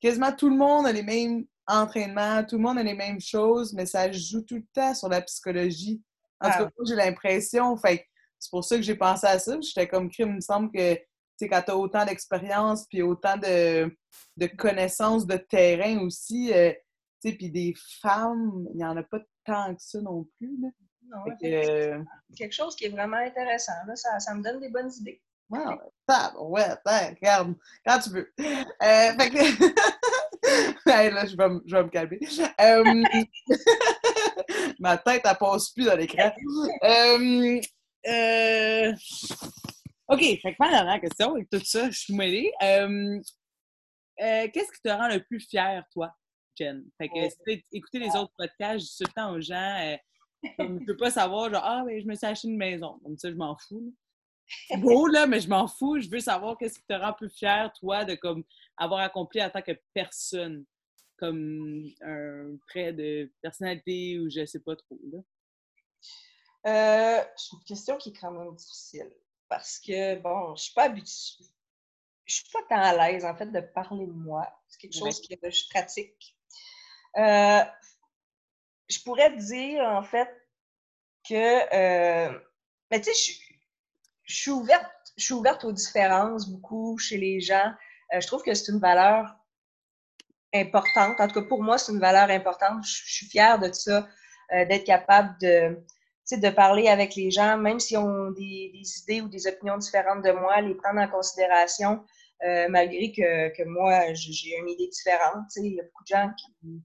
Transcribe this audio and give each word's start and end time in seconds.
quasiment 0.00 0.32
tout 0.32 0.48
le 0.48 0.56
monde 0.56 0.86
a 0.86 0.92
les 0.92 1.02
mêmes 1.02 1.44
entraînements, 1.66 2.44
tout 2.44 2.56
le 2.56 2.62
monde 2.62 2.78
a 2.78 2.82
les 2.82 2.94
mêmes 2.94 3.20
choses, 3.20 3.72
mais 3.72 3.86
ça 3.86 4.10
joue 4.12 4.42
tout 4.42 4.56
le 4.56 4.66
temps 4.72 4.94
sur 4.94 5.08
la 5.08 5.22
psychologie. 5.22 6.02
En 6.40 6.50
tout 6.50 6.58
cas, 6.58 6.70
ah. 6.70 6.82
j'ai 6.86 6.94
l'impression, 6.94 7.76
fait 7.76 8.06
c'est 8.38 8.50
pour 8.50 8.64
ça 8.64 8.76
que 8.76 8.82
j'ai 8.82 8.94
pensé 8.94 9.26
à 9.26 9.38
ça. 9.38 9.58
J'étais 9.60 9.88
comme 9.88 10.10
crime, 10.10 10.30
il 10.30 10.34
me 10.36 10.40
semble 10.40 10.70
que 10.70 10.98
quand 11.42 11.62
tu 11.62 11.70
as 11.70 11.76
autant 11.76 12.04
d'expérience 12.04 12.86
puis 12.86 13.02
autant 13.02 13.36
de, 13.36 13.90
connaissances 14.56 15.26
de 15.26 15.36
terrain 15.36 15.98
aussi, 16.00 16.52
euh, 16.52 16.72
puis 17.22 17.50
des 17.50 17.74
femmes, 18.02 18.66
il 18.72 18.76
n'y 18.76 18.84
en 18.84 18.96
a 18.96 19.02
pas 19.02 19.20
tant 19.46 19.74
que 19.74 19.82
ça 19.82 20.00
non 20.00 20.26
plus. 20.36 20.58
Non, 21.06 21.18
euh, 21.44 22.02
quelque 22.36 22.52
chose 22.52 22.76
qui 22.76 22.86
est 22.86 22.90
vraiment 22.90 23.16
intéressant. 23.16 23.72
ça, 23.94 24.18
ça 24.20 24.34
me 24.34 24.42
donne 24.42 24.60
des 24.60 24.68
bonnes 24.70 24.92
idées. 25.00 25.22
Wow, 25.50 25.92
ouais, 26.50 26.64
regarde, 26.86 27.54
quand 27.86 27.98
tu 28.00 28.10
veux. 28.10 28.32
Euh, 28.38 29.12
fait 29.18 29.30
que... 29.30 29.38
là, 30.86 31.26
je 31.26 31.36
vais, 31.36 31.48
je 31.66 31.76
vais 31.76 31.82
me 31.84 31.88
calmer. 31.88 32.18
Euh, 32.60 33.02
ma 34.78 34.98
tête, 34.98 35.22
elle 35.24 35.36
passe 35.38 35.70
plus 35.70 35.86
dans 35.86 35.96
l'écran. 35.96 36.32
Euh, 36.84 37.60
euh... 38.06 38.92
OK, 40.08 40.20
fait 40.20 40.38
que 40.52 40.56
ma 40.58 40.70
dernière 40.70 41.00
question 41.00 41.34
avec 41.34 41.48
tout 41.50 41.60
ça, 41.64 41.90
je 41.90 41.98
suis 41.98 42.14
mêlée. 42.14 42.52
Euh, 42.62 43.20
qu'est-ce 44.18 44.72
qui 44.72 44.82
te 44.84 44.90
rend 44.90 45.08
le 45.08 45.22
plus 45.24 45.40
fier, 45.40 45.82
toi, 45.92 46.14
Jen? 46.58 46.84
Fait 46.98 47.08
que, 47.08 47.28
si 47.28 47.36
tu 47.46 47.64
écouter 47.72 47.98
les 48.00 48.14
autres 48.14 48.32
podcasts, 48.36 48.80
je 48.80 48.84
dis 48.84 48.96
tout 48.98 49.04
le 49.08 49.12
temps 49.14 49.32
aux 49.32 49.40
gens, 49.40 49.96
je 50.42 50.64
ne 50.64 50.84
peux 50.84 50.96
pas 50.96 51.10
savoir, 51.10 51.52
genre, 51.52 51.64
ah, 51.64 51.82
mais 51.86 52.00
je 52.00 52.06
me 52.06 52.14
suis 52.14 52.26
acheté 52.26 52.48
une 52.48 52.56
maison. 52.58 53.00
Comme 53.02 53.16
ça, 53.16 53.30
je 53.30 53.36
m'en 53.36 53.56
fous 53.56 53.94
beau, 54.76 55.06
là, 55.06 55.26
mais 55.26 55.40
je 55.40 55.48
m'en 55.48 55.66
fous. 55.66 56.00
Je 56.00 56.08
veux 56.08 56.20
savoir 56.20 56.56
qu'est-ce 56.58 56.78
qui 56.78 56.86
te 56.86 56.94
rend 56.94 57.12
plus 57.12 57.30
fier, 57.30 57.72
toi, 57.80 58.04
de 58.04 58.14
comme 58.14 58.44
avoir 58.76 59.00
accompli 59.00 59.42
en 59.42 59.50
tant 59.50 59.62
que 59.62 59.72
personne, 59.92 60.64
comme 61.16 61.88
un 62.02 62.56
trait 62.68 62.92
de 62.92 63.30
personnalité 63.40 64.18
ou 64.18 64.28
je 64.30 64.44
sais 64.44 64.60
pas 64.60 64.76
trop. 64.76 64.98
Là. 65.12 65.20
Euh, 66.66 67.24
c'est 67.36 67.56
une 67.56 67.64
question 67.64 67.96
qui 67.98 68.10
est 68.10 68.18
quand 68.18 68.30
même 68.30 68.54
difficile 68.54 69.10
parce 69.48 69.78
que, 69.78 70.16
bon, 70.16 70.56
je 70.56 70.64
suis 70.64 70.74
pas 70.74 70.84
habituée. 70.84 71.44
Je 72.24 72.36
suis 72.36 72.50
pas 72.50 72.62
tant 72.68 72.80
à 72.80 72.96
l'aise, 72.96 73.24
en 73.24 73.36
fait, 73.36 73.46
de 73.46 73.60
parler 73.60 74.06
de 74.06 74.12
moi. 74.12 74.48
C'est 74.68 74.80
quelque 74.80 74.98
chose 74.98 75.20
que 75.20 75.50
je 75.50 75.68
pratique. 75.68 76.36
Euh, 77.18 77.62
je 78.88 78.98
pourrais 79.04 79.36
dire, 79.36 79.82
en 79.82 80.02
fait, 80.02 80.30
que. 81.28 81.74
Euh, 81.74 82.40
mais 82.90 83.00
tu 83.00 83.12
sais, 83.14 83.32
je 84.24 84.34
suis 84.34 84.50
ouverte, 84.50 84.90
je 85.16 85.24
suis 85.24 85.34
ouverte 85.34 85.64
aux 85.64 85.72
différences 85.72 86.48
beaucoup 86.48 86.98
chez 86.98 87.16
les 87.16 87.40
gens. 87.40 87.72
Euh, 88.12 88.20
je 88.20 88.26
trouve 88.26 88.42
que 88.42 88.54
c'est 88.54 88.72
une 88.72 88.80
valeur 88.80 89.36
importante. 90.52 91.20
En 91.20 91.28
tout 91.28 91.40
cas, 91.40 91.48
pour 91.48 91.62
moi, 91.62 91.78
c'est 91.78 91.92
une 91.92 92.00
valeur 92.00 92.30
importante. 92.30 92.84
Je, 92.84 93.12
suis 93.12 93.26
fière 93.26 93.58
de 93.58 93.70
ça, 93.72 94.08
euh, 94.52 94.64
d'être 94.64 94.84
capable 94.84 95.36
de, 95.40 95.78
de 96.32 96.50
parler 96.50 96.88
avec 96.88 97.16
les 97.16 97.30
gens, 97.30 97.56
même 97.58 97.80
s'ils 97.80 97.98
ont 97.98 98.30
des, 98.30 98.72
idées 99.02 99.20
ou 99.20 99.28
des 99.28 99.46
opinions 99.46 99.78
différentes 99.78 100.24
de 100.24 100.32
moi, 100.32 100.60
les 100.60 100.74
prendre 100.74 101.00
en 101.00 101.08
considération, 101.08 102.04
euh, 102.44 102.66
malgré 102.68 103.12
que, 103.12 103.54
que 103.56 103.62
moi, 103.64 104.12
j'ai 104.14 104.56
une 104.56 104.68
idée 104.68 104.88
différente. 104.88 105.46
Il 105.56 105.74
y 105.74 105.80
a 105.80 105.84
beaucoup 105.84 106.04
de 106.04 106.08
gens 106.08 106.30
qui, 106.36 106.82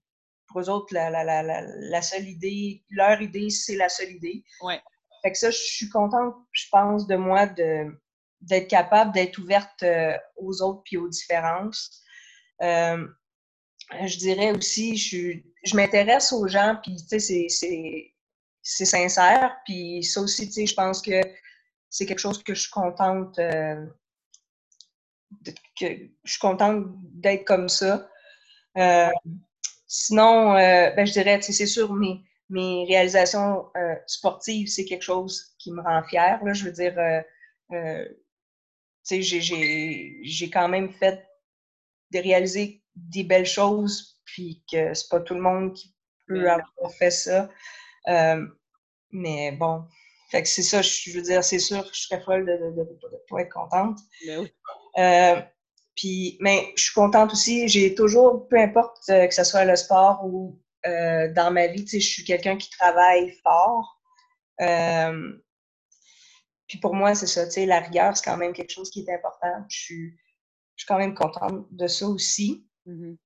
pour 0.48 0.62
eux 0.62 0.70
autres, 0.70 0.94
la, 0.94 1.10
la 1.44 2.02
seule 2.02 2.28
idée, 2.28 2.84
leur 2.90 3.22
idée, 3.22 3.50
c'est 3.50 3.76
la 3.76 3.88
seule 3.88 4.12
idée. 4.12 4.44
Ouais. 4.62 4.82
Fait 5.22 5.32
que 5.32 5.38
ça, 5.38 5.52
je 5.52 5.58
suis 5.58 5.90
contente, 5.90 6.36
je 6.52 6.66
pense, 6.72 7.08
de 7.08 7.16
moi 7.16 7.48
d'être 8.42 8.68
capable 8.70 9.12
d'être 9.14 9.38
ouverte 9.38 9.84
euh, 9.84 10.18
aux 10.38 10.62
autres 10.62 10.82
puis 10.84 10.98
aux 10.98 11.10
différences. 11.10 12.02
Euh, 12.62 13.06
je 14.06 14.18
dirais 14.18 14.52
aussi, 14.52 14.96
je, 14.96 15.40
je 15.64 15.76
m'intéresse 15.76 16.32
aux 16.32 16.48
gens, 16.48 16.78
puis 16.82 16.96
tu 16.96 17.20
sais, 17.20 17.48
c'est 18.62 18.86
sincère. 18.86 19.58
Puis 19.66 20.04
ça 20.04 20.22
aussi, 20.22 20.48
tu 20.48 20.54
sais, 20.54 20.66
je 20.66 20.76
pense 20.76 21.02
que 21.02 21.22
c'est 21.90 22.06
quelque 22.06 22.20
chose 22.20 22.44
que 22.44 22.54
je 22.54 22.62
suis 22.62 22.72
contente, 22.72 23.38
euh, 23.40 23.86
que 25.80 25.88
je 26.24 26.32
suis 26.32 26.40
contente 26.40 26.86
d'être 27.14 27.46
comme 27.46 27.68
ça. 27.68 28.10
sinon, 29.88 30.54
ben, 30.54 31.06
je 31.06 31.12
dirais, 31.12 31.42
c'est 31.42 31.66
sûr, 31.66 31.94
mais 31.94 32.22
mes 32.50 32.86
réalisations 32.88 33.68
euh, 33.78 33.96
sportives, 34.08 34.68
c'est 34.68 34.86
quelque 34.86 35.04
chose 35.04 35.56
qui 35.60 35.72
me 35.72 35.82
rend 35.82 36.04
fière. 36.04 36.44
Là. 36.44 36.54
Je 36.54 36.66
veux 36.66 36.72
dire, 36.72 36.98
euh, 36.98 37.22
euh, 37.74 38.06
j'ai 39.12 40.50
quand 40.50 40.68
même 40.68 40.92
fait 40.92 41.24
de 42.12 42.20
réaliser 42.20 42.84
des 42.96 43.24
belles 43.24 43.46
choses, 43.46 44.20
puis 44.26 44.64
que 44.72 44.94
c'est 44.94 45.10
pas 45.10 45.20
tout 45.20 45.36
le 45.36 45.42
monde 45.42 45.74
qui 45.74 45.96
peut 46.28 46.50
avoir 46.50 46.92
fait 46.98 47.12
ça. 47.12 47.50
mais 49.12 49.52
bon, 49.52 49.86
fait 50.32 50.44
que 50.44 50.48
c'est 50.48 50.64
ça, 50.64 50.82
je 50.82 51.12
veux 51.12 51.22
dire, 51.22 51.44
c'est 51.44 51.60
sûr, 51.60 51.88
je 51.94 52.02
serais 52.02 52.22
folle 52.22 52.46
de 52.46 52.52
ne 52.54 53.42
être 53.42 53.54
contente. 53.54 54.00
puis, 55.96 56.38
mais 56.40 56.74
je 56.76 56.84
suis 56.84 56.94
contente 56.94 57.34
aussi, 57.34 57.68
j'ai 57.68 57.94
toujours, 57.94 58.48
peu 58.48 58.58
importe 58.58 59.06
que 59.06 59.34
ce 59.34 59.44
soit 59.44 59.66
le 59.66 59.76
sport 59.76 60.26
ou 60.26 60.60
euh, 60.86 61.32
dans 61.34 61.52
ma 61.52 61.68
vie. 61.68 61.86
je 61.88 62.00
suis 62.00 62.24
quelqu'un 62.24 62.58
qui 62.58 62.70
travaille 62.70 63.32
fort. 63.44 64.00
Euh, 64.62 65.34
puis 66.68 66.78
pour 66.78 66.94
moi, 66.94 67.16
c'est 67.16 67.28
ça, 67.28 67.46
tu 67.46 67.52
sais, 67.52 67.66
la 67.66 67.80
rigueur, 67.80 68.16
c'est 68.16 68.24
quand 68.24 68.38
même 68.38 68.54
quelque 68.54 68.72
chose 68.72 68.90
qui 68.90 69.02
est 69.02 69.14
important. 69.14 69.66
Je 69.70 69.78
suis, 69.78 70.12
je 70.76 70.84
suis 70.84 70.88
quand 70.88 70.98
même 70.98 71.16
contente 71.16 71.66
de 71.72 71.88
ça 71.88 72.08
aussi. 72.08 72.66
Mhm. 72.86 73.18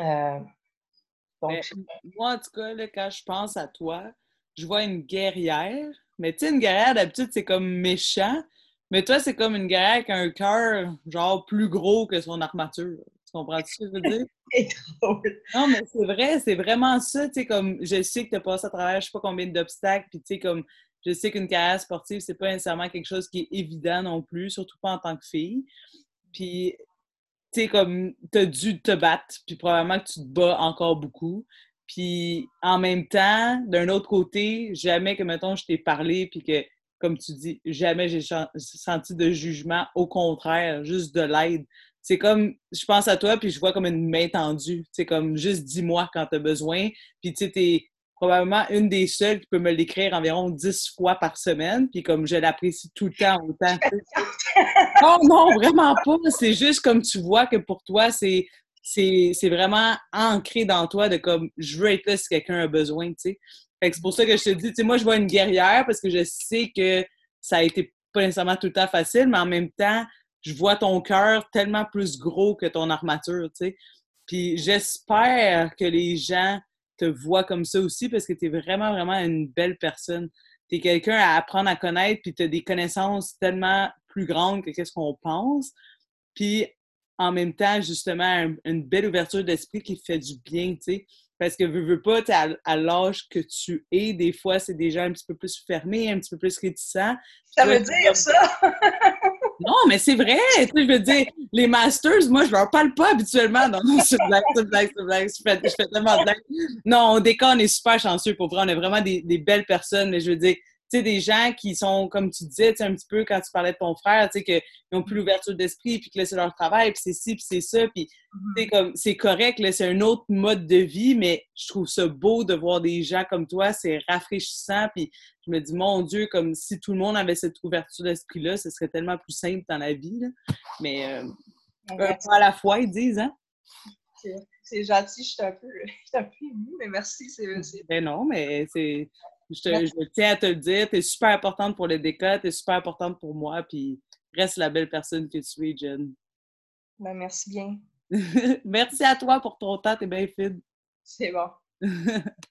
Euh, 0.00 0.40
donc, 1.42 1.52
Mais 1.52 1.62
moi, 2.16 2.34
en 2.34 2.38
tout 2.38 2.50
cas, 2.54 2.74
là, 2.74 2.86
quand 2.88 3.10
je 3.10 3.22
pense 3.24 3.56
à 3.56 3.66
toi, 3.66 4.12
je 4.56 4.66
vois 4.66 4.84
une 4.84 5.00
guerrière. 5.00 5.88
Mais 6.18 6.32
tu 6.32 6.40
sais, 6.40 6.52
une 6.52 6.60
guerrière, 6.60 6.94
d'habitude, 6.94 7.30
c'est 7.32 7.44
comme 7.44 7.66
méchant. 7.66 8.42
Mais 8.90 9.02
toi, 9.02 9.20
c'est 9.20 9.34
comme 9.34 9.56
une 9.56 9.66
guerrière 9.66 9.94
avec 9.94 10.10
un 10.10 10.30
cœur, 10.30 10.94
genre, 11.06 11.46
plus 11.46 11.68
gros 11.68 12.06
que 12.06 12.20
son 12.20 12.40
armature. 12.40 12.98
Tu 13.30 13.38
comprends 13.38 13.60
ce 13.64 13.78
que 13.78 13.86
je 13.86 13.92
veux 13.92 14.00
dire? 14.00 14.26
c'est 14.52 14.68
drôle. 15.00 15.40
Non, 15.54 15.68
mais 15.68 15.82
c'est 15.86 16.04
vrai, 16.04 16.40
c'est 16.40 16.56
vraiment 16.56 16.98
ça. 16.98 17.28
Tu 17.28 17.34
sais, 17.34 17.46
comme, 17.46 17.78
je 17.80 18.02
sais 18.02 18.24
que 18.24 18.30
tu 18.30 18.36
as 18.36 18.40
passé 18.40 18.66
à 18.66 18.70
travers 18.70 19.00
je 19.00 19.06
sais 19.06 19.12
pas 19.12 19.20
combien 19.20 19.46
d'obstacles, 19.46 20.08
puis 20.10 20.18
tu 20.18 20.34
sais, 20.34 20.38
comme, 20.40 20.64
je 21.06 21.12
sais 21.12 21.30
qu'une 21.30 21.46
carrière 21.46 21.80
sportive, 21.80 22.20
c'est 22.20 22.34
pas 22.34 22.48
nécessairement 22.48 22.88
quelque 22.88 23.06
chose 23.06 23.28
qui 23.28 23.40
est 23.40 23.48
évident 23.52 24.02
non 24.02 24.22
plus, 24.22 24.50
surtout 24.50 24.76
pas 24.82 24.92
en 24.92 24.98
tant 24.98 25.16
que 25.16 25.24
fille. 25.24 25.64
Puis, 26.32 26.74
tu 27.52 27.60
sais, 27.62 27.68
comme, 27.68 28.14
t'as 28.32 28.46
dû 28.46 28.82
te 28.82 28.92
battre, 28.92 29.36
puis 29.46 29.54
probablement 29.54 30.00
que 30.00 30.12
tu 30.12 30.20
te 30.20 30.26
bats 30.26 30.58
encore 30.58 30.96
beaucoup. 30.96 31.46
Puis, 31.86 32.48
en 32.62 32.78
même 32.78 33.06
temps, 33.06 33.62
d'un 33.66 33.88
autre 33.88 34.08
côté, 34.08 34.74
jamais 34.74 35.16
que, 35.16 35.22
mettons, 35.22 35.54
je 35.54 35.64
t'ai 35.66 35.78
parlé, 35.78 36.26
puis 36.26 36.42
que, 36.42 36.64
comme 36.98 37.16
tu 37.16 37.32
dis, 37.34 37.60
jamais 37.64 38.08
j'ai 38.08 38.20
senti 38.56 39.14
de 39.14 39.30
jugement. 39.30 39.86
Au 39.94 40.08
contraire, 40.08 40.84
juste 40.84 41.14
de 41.14 41.22
l'aide. 41.22 41.64
C'est 42.02 42.18
comme, 42.18 42.54
je 42.72 42.84
pense 42.84 43.08
à 43.08 43.16
toi, 43.16 43.36
puis 43.36 43.50
je 43.50 43.60
vois 43.60 43.72
comme 43.72 43.86
une 43.86 44.08
main 44.08 44.28
tendue. 44.28 44.84
C'est 44.92 45.06
comme, 45.06 45.36
juste 45.36 45.64
dis-moi 45.64 46.08
quand 46.12 46.26
tu 46.26 46.36
as 46.36 46.38
besoin. 46.38 46.88
Puis, 47.22 47.34
tu 47.34 47.50
t'es 47.50 47.84
probablement 48.16 48.68
une 48.68 48.88
des 48.88 49.06
seules 49.06 49.40
qui 49.40 49.46
peut 49.50 49.58
me 49.58 49.70
l'écrire 49.70 50.12
environ 50.14 50.50
dix 50.50 50.88
fois 50.96 51.14
par 51.16 51.36
semaine. 51.36 51.88
Puis, 51.90 52.02
comme 52.02 52.26
je 52.26 52.36
l'apprécie 52.36 52.90
tout 52.94 53.06
le 53.06 53.14
temps 53.14 53.38
autant. 53.46 53.78
Non, 55.02 55.18
non, 55.22 55.54
vraiment 55.54 55.94
pas. 56.04 56.16
C'est 56.28 56.52
juste 56.52 56.80
comme 56.80 57.00
tu 57.00 57.20
vois 57.20 57.46
que 57.46 57.56
pour 57.56 57.82
toi, 57.84 58.10
c'est 58.10 58.46
c'est 58.82 59.48
vraiment 59.48 59.96
ancré 60.12 60.64
dans 60.64 60.86
toi 60.86 61.08
de 61.08 61.16
comme 61.16 61.50
je 61.56 61.78
veux 61.78 61.90
être 61.92 62.06
là 62.06 62.16
si 62.16 62.28
quelqu'un 62.28 62.60
a 62.60 62.66
besoin, 62.66 63.08
tu 63.08 63.14
sais. 63.18 63.38
Fait 63.82 63.90
que 63.90 63.96
c'est 63.96 64.02
pour 64.02 64.12
ça 64.12 64.26
que 64.26 64.36
je 64.36 64.44
te 64.44 64.50
dis, 64.50 64.68
tu 64.68 64.74
sais, 64.76 64.82
moi, 64.82 64.98
je 64.98 65.04
vois 65.04 65.16
une 65.16 65.26
guerrière 65.26 65.84
parce 65.86 66.00
que 66.00 66.10
je 66.10 66.22
sais 66.24 66.70
que 66.74 67.04
ça 67.40 67.58
a 67.58 67.62
été 67.62 67.94
pas 68.12 68.20
nécessairement 68.20 68.56
tout 68.56 68.66
le 68.66 68.72
temps 68.72 68.88
facile, 68.88 69.28
mais 69.28 69.38
en 69.38 69.46
même 69.46 69.70
temps, 69.70 70.04
je 70.42 70.54
vois 70.54 70.76
ton 70.76 71.00
cœur 71.00 71.48
tellement 71.50 71.84
plus 71.84 72.18
gros 72.18 72.54
que 72.54 72.66
ton 72.66 72.90
armature, 72.90 73.48
tu 73.50 73.66
sais. 73.66 73.76
Puis 74.26 74.56
j'espère 74.58 75.74
que 75.76 75.84
les 75.84 76.16
gens 76.16 76.60
te 76.96 77.04
voient 77.04 77.44
comme 77.44 77.64
ça 77.64 77.80
aussi 77.80 78.08
parce 78.08 78.26
que 78.26 78.32
tu 78.32 78.46
es 78.46 78.48
vraiment, 78.48 78.92
vraiment 78.92 79.18
une 79.18 79.48
belle 79.48 79.76
personne. 79.78 80.28
Tu 80.68 80.76
es 80.76 80.80
quelqu'un 80.80 81.16
à 81.16 81.36
apprendre 81.36 81.68
à 81.68 81.76
connaître, 81.76 82.20
puis 82.22 82.34
tu 82.34 82.42
as 82.44 82.48
des 82.48 82.62
connaissances 82.62 83.36
tellement 83.38 83.90
plus 84.06 84.26
grandes 84.26 84.62
que 84.64 84.70
qu'est-ce 84.70 84.92
qu'on 84.92 85.14
pense. 85.22 85.72
Puis 86.34 86.66
en 87.18 87.32
même 87.32 87.54
temps, 87.54 87.80
justement, 87.80 88.24
un- 88.24 88.54
une 88.64 88.84
belle 88.84 89.06
ouverture 89.06 89.44
d'esprit 89.44 89.82
qui 89.82 90.00
fait 90.04 90.18
du 90.18 90.34
bien, 90.44 90.74
tu 90.74 90.80
sais. 90.82 91.06
Parce 91.38 91.56
que 91.56 91.64
veux, 91.64 91.84
veux 91.84 92.02
pas, 92.02 92.20
à, 92.28 92.48
à 92.64 92.76
l'âge 92.76 93.26
que 93.30 93.38
tu 93.40 93.86
es, 93.90 94.12
des 94.12 94.32
fois, 94.32 94.58
c'est 94.58 94.74
des 94.74 94.90
gens 94.90 95.04
un 95.04 95.12
petit 95.12 95.24
peu 95.26 95.34
plus 95.34 95.62
fermés, 95.66 96.10
un 96.12 96.18
petit 96.20 96.30
peu 96.30 96.38
plus 96.38 96.58
réticents. 96.58 97.16
Ça 97.46 97.64
veut 97.64 97.80
dire 97.80 98.14
ça? 98.16 98.60
non, 99.60 99.74
mais 99.88 99.98
c'est 99.98 100.14
vrai! 100.14 100.38
Tu 100.56 100.62
sais, 100.62 100.70
je 100.74 100.86
veux 100.86 100.98
dire, 100.98 101.26
les 101.52 101.66
masters, 101.66 102.28
moi, 102.30 102.44
je 102.44 102.50
leur 102.50 102.70
parle 102.70 102.94
pas 102.94 103.12
habituellement. 103.12 103.68
Non, 103.68 103.80
non, 103.84 103.98
c'est 104.04 104.16
blague, 104.26 104.42
c'est 104.54 104.64
blague, 104.68 104.90
c'est 104.94 105.04
blague. 105.44 105.60
Je 105.64 105.70
fais, 105.76 105.86
tellement 105.86 106.18
de 106.18 106.22
blagues. 106.22 106.42
Non, 106.84 107.12
au 107.12 107.20
décor, 107.20 107.52
on 107.54 107.58
est 107.58 107.68
super 107.68 107.98
chanceux 107.98 108.34
pour 108.34 108.48
vrai. 108.48 108.62
On 108.64 108.68
est 108.68 108.74
vraiment 108.74 109.00
des, 109.00 109.38
belles 109.38 109.66
personnes, 109.66 110.10
mais 110.10 110.20
je 110.20 110.30
veux 110.30 110.36
dire, 110.36 110.56
sais, 110.98 111.02
des 111.02 111.20
gens 111.20 111.52
qui 111.56 111.74
sont, 111.74 112.08
comme 112.08 112.30
tu 112.30 112.44
disais, 112.44 112.70
tu 112.72 112.78
sais, 112.78 112.84
un 112.84 112.94
petit 112.94 113.06
peu 113.08 113.24
quand 113.24 113.40
tu 113.40 113.50
parlais 113.52 113.72
de 113.72 113.76
ton 113.78 113.94
frère, 113.94 114.28
tu 114.30 114.38
sais, 114.38 114.44
qu'ils 114.44 114.60
n'ont 114.92 115.02
plus 115.02 115.16
l'ouverture 115.16 115.54
d'esprit, 115.54 115.98
puis 115.98 116.10
que 116.10 116.18
là, 116.18 116.26
c'est 116.26 116.36
leur 116.36 116.54
travail, 116.54 116.92
puis 116.92 117.00
c'est 117.02 117.12
ci, 117.12 117.34
puis 117.34 117.44
c'est 117.46 117.60
ça, 117.60 117.86
puis 117.88 118.06
tu 118.06 118.62
sais, 118.62 118.66
comme, 118.68 118.94
c'est 118.96 119.16
correct, 119.16 119.58
là, 119.58 119.72
c'est 119.72 119.86
un 119.88 120.00
autre 120.00 120.24
mode 120.28 120.66
de 120.66 120.76
vie, 120.76 121.14
mais 121.14 121.44
je 121.54 121.68
trouve 121.68 121.86
ça 121.86 122.06
beau 122.06 122.44
de 122.44 122.54
voir 122.54 122.80
des 122.80 123.02
gens 123.02 123.24
comme 123.28 123.46
toi, 123.46 123.72
c'est 123.72 124.00
rafraîchissant, 124.08 124.88
puis 124.94 125.10
je 125.46 125.50
me 125.50 125.60
dis, 125.60 125.74
mon 125.74 126.02
Dieu, 126.02 126.26
comme 126.26 126.54
si 126.54 126.78
tout 126.80 126.92
le 126.92 126.98
monde 126.98 127.16
avait 127.16 127.34
cette 127.34 127.56
ouverture 127.62 128.04
d'esprit-là, 128.04 128.56
ce 128.56 128.70
serait 128.70 128.88
tellement 128.88 129.18
plus 129.18 129.32
simple 129.32 129.64
dans 129.68 129.78
la 129.78 129.92
vie, 129.94 130.18
là. 130.20 130.28
Mais 130.80 131.06
euh, 131.14 131.24
un 131.90 131.96
pas 131.96 132.36
à 132.36 132.40
la 132.40 132.52
fois, 132.52 132.78
ils 132.78 132.90
disent, 132.90 133.18
hein? 133.18 133.34
C'est- 134.64 134.84
gentil, 134.84 135.24
je 135.24 135.30
suis 135.30 135.42
un 135.42 135.52
peu, 135.52 135.66
je 135.86 135.92
suis 136.06 136.16
un 136.18 136.24
peu 136.24 136.30
émue, 136.42 136.76
mais 136.78 136.88
merci. 136.88 137.28
c'est 137.30 137.62
c'est- 137.62 137.82
Ben 137.88 138.04
non, 138.04 138.24
mais 138.24 138.66
c'est... 138.72 139.10
Je, 139.50 139.60
te- 139.60 139.86
je 139.86 140.08
tiens 140.14 140.32
à 140.32 140.36
te 140.36 140.46
le 140.46 140.54
dire, 140.56 140.88
t'es 140.88 141.02
super 141.02 141.30
importante 141.30 141.76
pour 141.76 141.88
le 141.88 141.98
DECA, 141.98 142.38
t'es 142.38 142.50
super 142.50 142.76
importante 142.76 143.18
pour 143.18 143.34
moi, 143.34 143.62
puis 143.62 144.00
reste 144.32 144.56
la 144.58 144.70
belle 144.70 144.88
personne 144.88 145.28
que 145.28 145.38
tu 145.38 145.68
es, 145.70 145.76
Jen. 145.76 146.14
ben, 146.98 147.14
merci 147.14 147.50
bien. 147.50 147.78
Merci 148.64 149.04
à 149.04 149.14
toi 149.16 149.40
pour 149.40 149.56
ton 149.58 149.78
temps, 149.78 149.96
t'es 149.96 150.06
bien 150.06 150.26
fine. 150.26 150.60
C'est 151.02 151.32
bon. 151.32 151.48